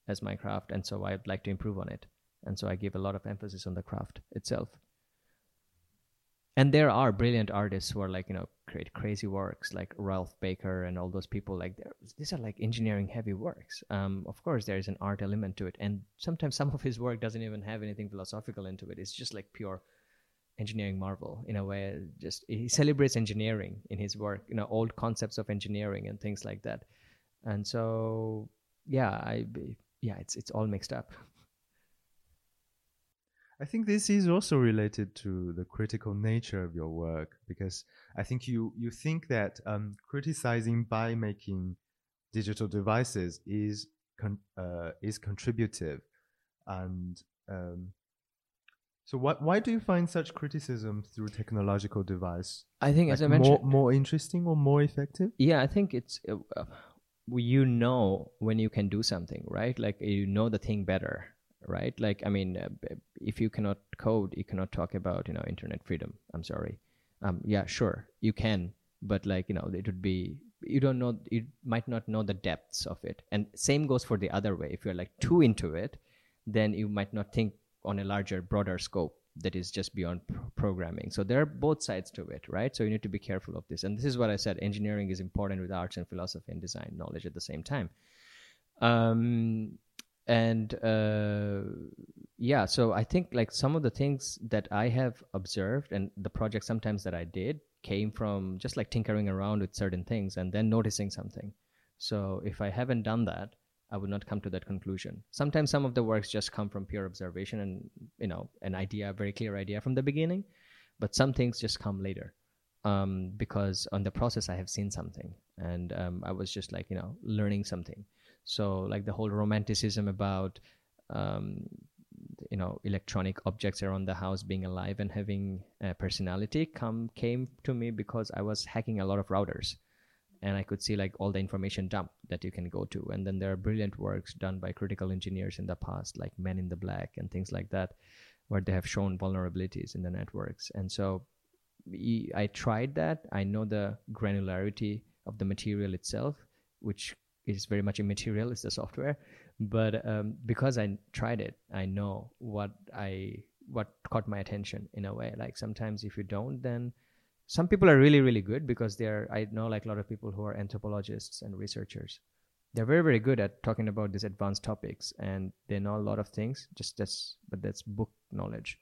[0.07, 2.05] as my craft and so i'd like to improve on it.
[2.45, 4.69] And so i give a lot of emphasis on the craft itself.
[6.55, 10.35] And there are brilliant artists who are like you know create crazy works like Ralf
[10.41, 11.75] Baecker and all those people like
[12.17, 13.83] these are like engineering heavy works.
[13.89, 16.99] Um, of course there is an art element to it and sometimes some of his
[16.99, 18.99] work doesn't even have anything philosophical into it.
[18.99, 19.81] It's just like pure
[20.59, 24.95] engineering marvel in a way just he celebrates engineering in his work you know old
[24.95, 26.83] concepts of engineering and things like that.
[27.45, 28.49] And so
[28.85, 29.45] yeah i
[30.01, 31.11] yeah it's it's all mixed up.
[33.61, 37.83] I think this is also related to the critical nature of your work because
[38.15, 41.75] I think you you think that um, criticizing by making
[42.31, 43.87] digital devices is
[44.19, 45.99] con- uh, is contributive,
[46.67, 47.91] and um,
[49.09, 52.51] so what why do you find such criticism through technological device
[52.81, 55.31] i think as i mentioned more more interesting or more effective?
[55.37, 56.65] yeah i think it's uh, uh,
[57.51, 61.15] you know when you can do something right like you know the thing better
[61.67, 61.97] right?
[61.99, 62.69] Like, I mean, uh,
[63.21, 66.13] if you cannot code, you cannot talk about, you know, internet freedom.
[66.33, 66.79] I'm sorry.
[67.21, 71.19] Um, yeah, sure, you can, but like, you know, it would be, you don't know,
[71.29, 73.21] you might not know the depths of it.
[73.31, 74.69] And same goes for the other way.
[74.71, 75.97] If you're like too into it,
[76.47, 77.53] then you might not think
[77.85, 81.11] on a larger, broader scope that is just beyond pro- programming.
[81.11, 82.75] So there are both sides to it, right?
[82.75, 83.83] So you need to be careful of this.
[83.83, 86.91] And this is what I said engineering is important with arts and philosophy and design
[86.95, 87.89] knowledge at the same time.
[88.81, 89.77] Um,
[90.27, 91.61] and uh,
[92.37, 96.29] yeah, so I think like some of the things that I have observed and the
[96.29, 100.51] project sometimes that I did came from just like tinkering around with certain things and
[100.51, 101.51] then noticing something.
[101.97, 103.55] So if I haven't done that,
[103.91, 105.23] I would not come to that conclusion.
[105.31, 109.09] Sometimes some of the works just come from pure observation and you know an idea,
[109.09, 110.43] a very clear idea from the beginning,
[110.99, 112.33] but some things just come later
[112.85, 116.89] um, because on the process I have seen something and um, I was just like
[116.89, 118.05] you know learning something.
[118.45, 120.59] So like the whole romanticism about
[121.09, 121.67] um,
[122.51, 127.47] you know electronic objects around the house being alive and having a personality come came
[127.63, 129.75] to me because I was hacking a lot of routers
[130.41, 133.09] and I could see like all the information dump that you can go to.
[133.11, 136.59] And then there are brilliant works done by critical engineers in the past, like Men
[136.59, 137.91] in the Black and things like that,
[138.47, 140.71] where they have shown vulnerabilities in the networks.
[140.75, 141.23] And so
[142.35, 143.25] I tried that.
[143.31, 146.35] I know the granularity of the material itself,
[146.79, 147.15] which
[147.45, 149.17] is very much immaterial, it's the software.
[149.59, 155.05] But um, because I tried it, I know what I what caught my attention in
[155.05, 155.33] a way.
[155.37, 156.93] Like sometimes if you don't, then
[157.49, 160.31] some people are really really good because they're i know like a lot of people
[160.31, 162.19] who are anthropologists and researchers.
[162.75, 166.19] They're very very good at talking about these advanced topics and they know a lot
[166.19, 168.77] of things just that's but that's book knowledge.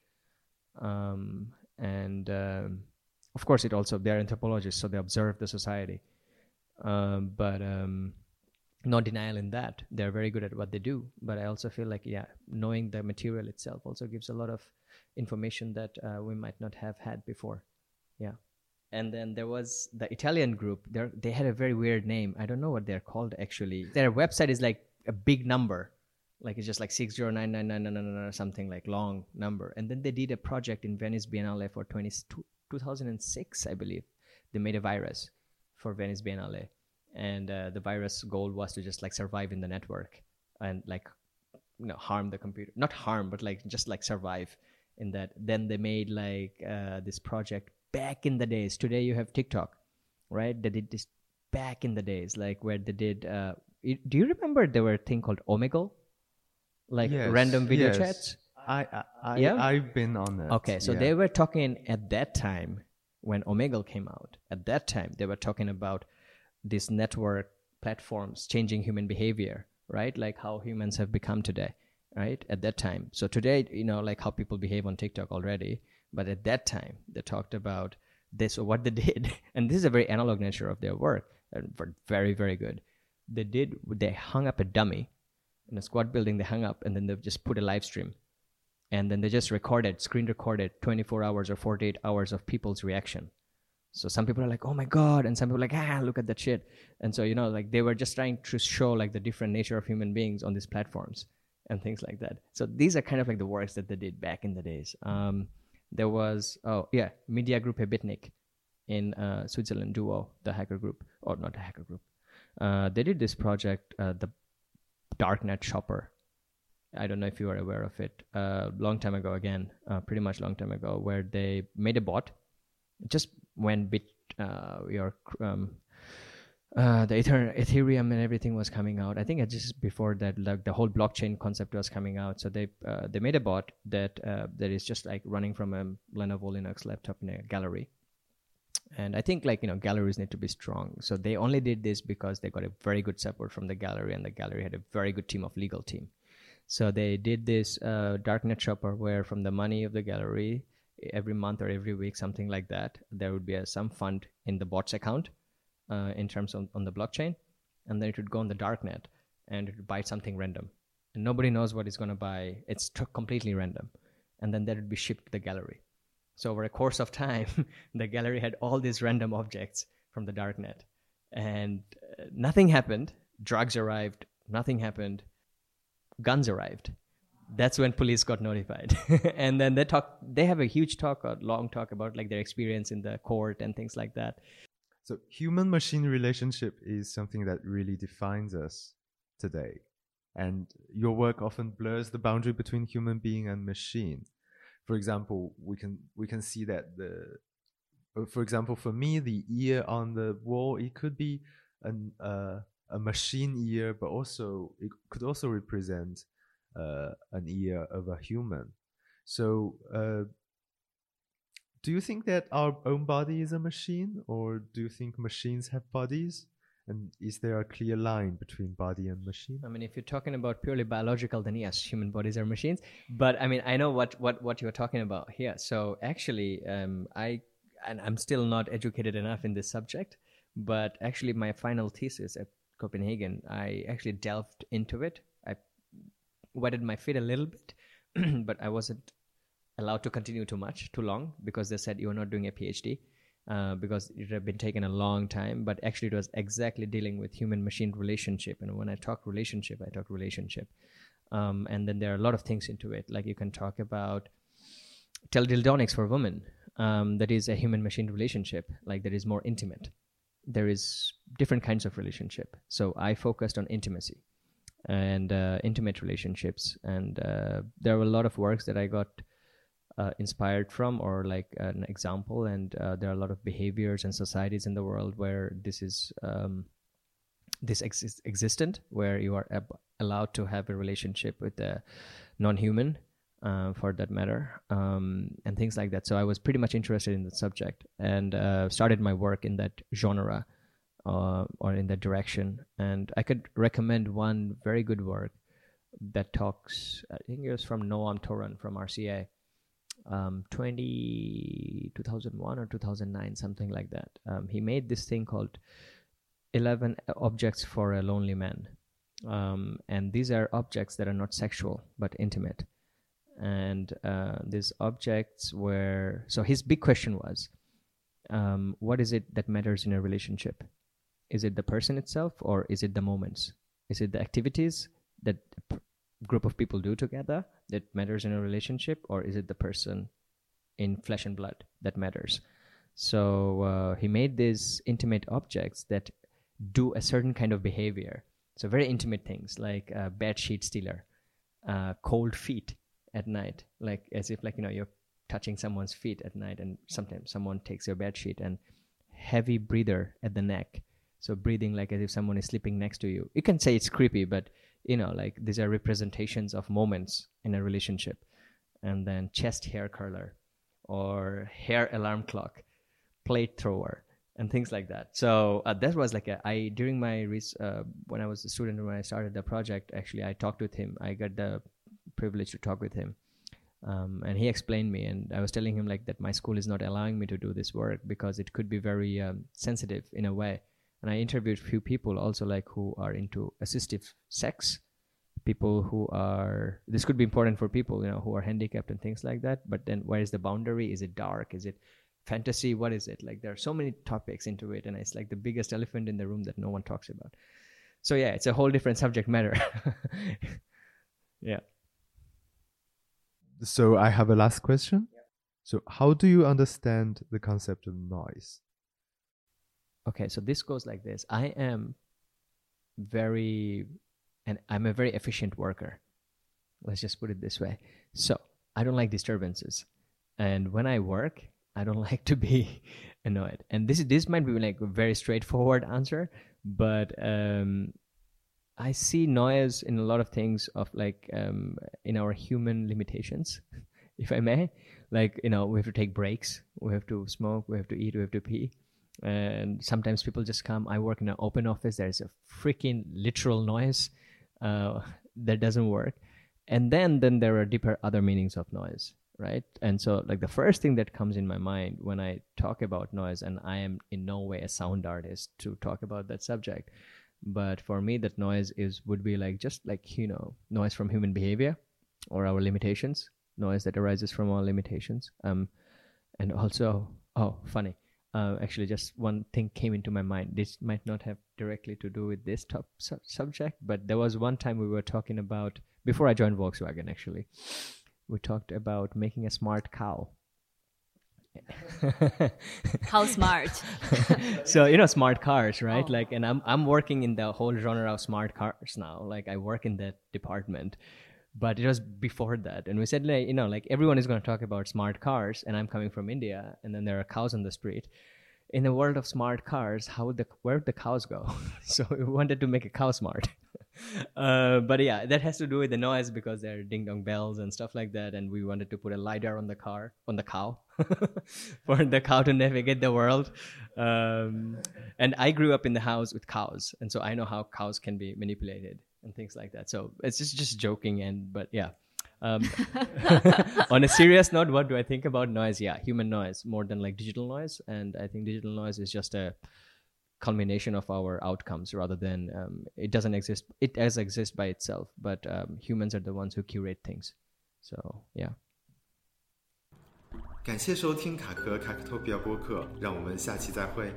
[0.82, 2.84] Um, and um,
[3.36, 6.02] of course it also they're anthropologists so they observe the society.
[6.84, 8.14] Um, but um,
[8.84, 9.82] no denial in that.
[9.92, 11.08] They're very good at what they do.
[11.22, 14.62] But i also feel like yeah knowing the material itself also gives a lot of
[15.16, 17.64] information that uh, we might not have had before.
[18.20, 18.36] Yeah
[18.92, 20.86] and then there was the Italian group.
[20.90, 22.36] They they had a very weird name.
[22.40, 23.86] I don't know what they're called actually.
[23.94, 25.92] Their website is like a big number,
[26.42, 29.26] like it's just like six zero nine nine nine nine nine or something like long
[29.34, 29.74] number.
[29.78, 32.10] And then they did a project in Venice Biennale for 20,
[32.72, 34.04] 2006, I believe.
[34.54, 35.30] They made a virus
[35.76, 36.68] for Venice Biennale,
[37.16, 40.22] and uh, the virus goal was to just like survive in the network
[40.62, 41.08] and like
[41.80, 44.56] you know harm the computer, not harm, but like just like survive
[44.98, 45.34] in that.
[45.36, 48.78] Then they made like uh, this project back in the days.
[48.78, 49.76] Today you have TikTok,
[50.30, 50.62] right?
[50.62, 51.08] They did this
[51.52, 53.26] back in the days, like where they did.
[53.26, 55.92] Uh, do you remember there were a thing called Omegle,
[56.90, 57.98] like Yes, random video yes.
[57.98, 58.38] chats?
[58.68, 59.56] I, I, I Yeah?
[59.70, 60.52] I've been on it.
[60.52, 61.00] Okay, so yeah.
[61.00, 62.82] they were talking at that time
[63.22, 64.38] when Omegle came out.
[64.52, 66.06] At that time, they were talking about
[66.64, 70.18] these network platforms changing human behavior, right?
[70.18, 71.76] Like how humans have become today,
[72.16, 72.44] right?
[72.50, 73.10] At that time.
[73.14, 75.82] So today, you know, like how people behave on TikTok already.
[76.18, 77.96] But at that time, they talked about
[78.34, 79.32] this or what they did.
[79.56, 82.82] And this is a very analog nature of their work, and for very, very good.
[83.38, 85.10] They did, they hung up a dummy
[85.72, 88.16] in a squad building, they hung up and then they just put a live stream
[88.92, 93.30] and then they just recorded, screen recorded 24 hours or 48 hours of people's reaction.
[93.92, 96.20] So some people are like, "Oh my god," and some people are like, "Ah, look
[96.20, 96.68] at that shit."
[97.02, 99.78] And so you know, like they were just trying to show like the different nature
[99.78, 101.26] of human beings on these platforms
[101.70, 102.38] and things like that.
[102.54, 104.96] So these are kind of like the works that they did back in the days.
[105.04, 105.48] Um,
[105.92, 108.32] there was oh yeah, Mediengruppe Bitnik
[108.88, 112.02] in uh, Switzerland, Duo, the hacker group, or not a hacker group.
[112.60, 114.30] Uh, they did this project, uh, the
[115.20, 116.10] Darknet Shopper.
[116.98, 118.24] I don't know if you are aware of it.
[118.34, 121.98] A uh, long time ago, again, uh, pretty much long time ago, where they made
[121.98, 122.32] a bot
[123.10, 124.04] just when bit
[124.40, 125.72] uh, your um,
[126.78, 129.18] uh, the Ether- Ethereum and everything was coming out.
[129.18, 132.40] I think just before that, like the whole blockchain concept was coming out.
[132.40, 135.74] So they uh, they made a bot that uh, that is just like running from
[135.74, 137.90] a Lenovo Linux laptop in a gallery.
[138.96, 140.98] And I think like you know galleries need to be strong.
[141.02, 144.14] So they only did this because they got a very good support from the gallery,
[144.14, 146.10] and the gallery had a very good team of legal team.
[146.68, 150.66] So they did this uh, darknet shopper where from the money of the gallery
[151.14, 154.58] every month or every week, something like that, there would be a, some fund in
[154.60, 155.30] the bot's account
[155.90, 157.36] uh, in terms of on the blockchain,
[157.88, 159.06] and then it would go on the darknet
[159.48, 160.70] and it would buy something random,
[161.16, 162.58] and nobody knows what it's going to buy.
[162.68, 163.90] It's t- completely random,
[164.42, 165.82] and then that would be shipped to the gallery.
[166.36, 167.48] So over a course of time,
[167.96, 170.82] the gallery had all these random objects from the darknet,
[171.32, 171.82] and
[172.20, 173.14] uh, nothing happened.
[173.42, 174.26] Drugs arrived.
[174.50, 175.24] Nothing happened
[176.22, 176.92] guns arrived
[177.56, 178.98] that's when police got notified
[179.36, 182.40] and then they talk they have a huge talk a long talk about like their
[182.40, 184.40] experience in the court and things like that
[185.08, 188.94] So human machine relationship is something that really defines us
[189.40, 189.80] today.
[190.36, 194.26] and your work often blurs the boundary between human being and machine.
[194.86, 197.14] For example, we can we can see that the
[198.18, 201.42] uh, for example, for me, the ear on the wall it could be
[201.84, 206.26] an uh, a machine ear, but also it could also represent
[206.76, 208.74] uh, an ear of a human.
[209.26, 210.24] So, uh,
[211.88, 215.70] do you think that our own body is a machine, or do you think machines
[215.70, 216.46] have bodies?
[216.90, 219.62] And is there a clear line between body and machine?
[219.66, 222.82] I mean, if you're talking about purely biological, then yes, human bodies are machines.
[223.10, 225.54] But I mean, I know what what what you're talking about here.
[225.56, 227.40] So actually, um, I
[227.88, 230.18] and I'm still not educated enough in this subject.
[230.58, 232.48] But actually, my final thesis at
[232.82, 235.22] Copenhagen, I actually delved into it.
[235.48, 235.56] I
[236.54, 237.74] wetted my feet a little bit,
[238.46, 239.14] but I wasn't
[239.78, 243.00] allowed to continue too much, too long, because they said you're not doing a PhD.
[243.50, 247.18] Uh, because it had been taken a long time, but actually it was exactly dealing
[247.18, 248.58] with human-machine relationship.
[248.60, 250.68] And when I talk relationship, I talk relationship.
[251.32, 253.06] Um, and then there are a lot of things into it.
[253.10, 254.28] Like you can talk about
[255.32, 256.42] teledildonics for women.
[256.76, 258.70] Um, that is a human-machine relationship.
[258.86, 259.92] Like that is more intimate.
[260.46, 262.58] There is different kinds of relationship.
[262.68, 264.18] So I focused on intimacy
[264.90, 266.78] and uh, intimate relationships.
[266.84, 269.08] And uh, there were a lot of works that I got
[269.98, 272.46] uh, inspired from or like an example.
[272.46, 275.82] And uh, there are a lot of behaviors and societies in the world where this
[275.82, 276.66] is um,
[277.62, 281.82] this ex- existent where you are ab- allowed to have a relationship with a
[282.38, 282.98] non-human
[283.44, 286.06] uh, for that matter um, and things like that.
[286.06, 289.58] So i was pretty much interested in the subject and uh, started my work in
[289.58, 290.46] that genre
[291.06, 292.60] uh, or in that direction.
[292.78, 295.32] And i could recommend one very good work
[296.14, 299.26] that talks i think it was from noam toran from rca
[300.12, 304.10] um, 20, 2001 or 2009, something like that.
[304.30, 305.58] Um, he made this thing called
[306.54, 308.68] 11 Objects for a Lonely Man.
[309.28, 312.64] Um, and these are objects that are not sexual but intimate.
[313.40, 317.50] And uh, these objects were so his big question was
[318.30, 320.64] um, what is it that matters in a relationship?
[321.30, 323.54] Is it the person itself or is it the moments?
[323.90, 324.90] Is it the activities
[325.24, 325.38] that
[326.26, 330.10] group of people do together that matters in a relationship or is it the person
[330.78, 332.42] in flesh and blood that matters?
[332.96, 336.10] So uh, he made these intimate objects that
[336.72, 338.24] do a certain kind of behavior.
[338.56, 341.06] So very intimate things like uh, bed sheet stealer
[341.68, 342.74] uh, cold feet
[343.14, 344.88] at night like as if like you know you're
[345.30, 348.58] touching someone's feet at night and sometimes someone takes your bed sheet and
[349.14, 350.82] heavy breather at the neck.
[351.20, 353.30] So breathing like as if someone is sleeping next to you.
[353.34, 354.50] You can say it's creepy but
[354.88, 358.18] you know like these are representations of moments in a relationship.
[358.84, 360.36] And then chest hair curler
[360.84, 362.64] or hair alarm clock
[363.26, 364.04] plate thrower
[364.38, 365.10] and things like that.
[365.14, 368.50] So uh, that was like a, I during my res- uh, when i was a
[368.50, 370.98] student when i started the project actually i talked with him.
[371.02, 371.62] I got the
[372.16, 373.16] privilege to talk with him.
[373.86, 376.68] Um, and he explained me and i was telling him like that my school is
[376.68, 380.26] not allowing me to do this work because it could be very um, sensitive in
[380.26, 380.62] a way
[381.02, 384.80] and I interviewed a few people also like who are into assistive sex
[385.46, 389.02] people who are this could be important for people you know who are handicapped and
[389.02, 390.92] things like that but then where is the boundary?
[390.92, 391.54] Is it dark?
[391.54, 391.78] Is it
[392.26, 392.74] fantasy?
[392.74, 393.24] What is it?
[393.24, 396.18] Like there are so many topics into it and it's like the biggest elephant in
[396.18, 397.34] the room that no one talks about.
[398.02, 399.56] So yeah it's a whole different subject matter.
[401.42, 401.60] Yeah.
[403.62, 405.08] So I have a last question.
[405.64, 408.62] So how do you understand the concept of noise?
[410.08, 411.26] Okay so this goes like this.
[411.30, 411.96] I am
[412.98, 413.86] very
[414.46, 416.00] and i'm a very efficient worker.
[416.84, 417.78] Let's just put it this way.
[418.14, 418.40] So
[418.76, 419.86] i don't like disturbances.
[420.40, 421.42] And when i work
[421.76, 422.82] i don't like to be
[423.26, 423.64] annoyed.
[423.70, 426.32] And this this might be like a very straightforward answer
[426.66, 427.94] but um
[428.78, 433.62] i see noise in a lot of things of like um in our human limitations
[434.18, 434.70] if i may.
[435.10, 437.96] Like you know we have to take breaks we have to smoke we have to
[437.96, 438.72] eat we have to pee
[439.24, 441.98] and sometimes people just come i work in an open office.
[441.98, 442.30] There's a
[442.62, 444.10] freaking literal noise
[444.62, 445.00] uh,
[445.36, 446.16] that doesn't work.
[446.68, 449.64] And then then there are deeper other meanings of noise right?
[449.84, 453.14] And so like the first thing that comes in my mind when i talk about
[453.14, 456.90] noise and i am in no way a sound artist to talk about that subject
[457.44, 461.08] but for me that noise is would be like just like you know noise from
[461.08, 461.78] human behavior
[462.30, 465.32] or our limitations noise that arises from our limitations.
[465.44, 465.68] Um
[466.40, 467.96] and also oh funny
[468.34, 470.52] uh, actually just one thing came into my mind.
[470.54, 474.38] This might not have directly to do with this top su- subject but there was
[474.38, 477.48] one time we were talking about before i joined volkswagen actually
[478.28, 480.30] we talked about making a smart cow.
[483.02, 483.82] How smart.
[484.66, 486.06] so you know smart cars right?
[486.08, 486.12] Oh.
[486.12, 489.22] like and i'm i'm working in the whole genre of smart cars now.
[489.24, 490.98] Like i work in that department
[491.60, 492.88] but it was before that.
[492.88, 495.64] And we said like you know like everyone is going to talk about smart cars
[495.66, 498.08] and i'm coming from india and then there are cows on the street.
[498.72, 501.50] In the world of smart cars how would the where would the cows go?
[501.84, 503.48] So we wanted to make a cow smart.
[504.36, 507.24] Uh, but yeah that has to do with the noise because there are ding dong
[507.24, 510.14] bells and stuff like that and we wanted to put a lidar on the car
[510.28, 510.78] on the cow
[511.88, 513.50] for the cow to navigate the world.
[513.98, 514.78] Um,
[515.18, 517.98] and i grew up in the house with cows and so i know how cows
[517.98, 521.91] can be manipulated and things like that so it's just just joking and but yeah
[522.41, 522.63] um,
[523.91, 527.01] on a serious note what do i think about noise yeah human noise more than
[527.01, 529.55] like digital noise and i think digital noise is just a
[530.41, 535.09] culmination of our outcomes rather than um, it doesn't exist it does exist by itself
[535.21, 537.33] but um, humans are the ones who curate things
[537.81, 538.51] so yeah
[540.65, 544.13] 感谢收听卡壳卡克托比亚播客，让我们下期再会。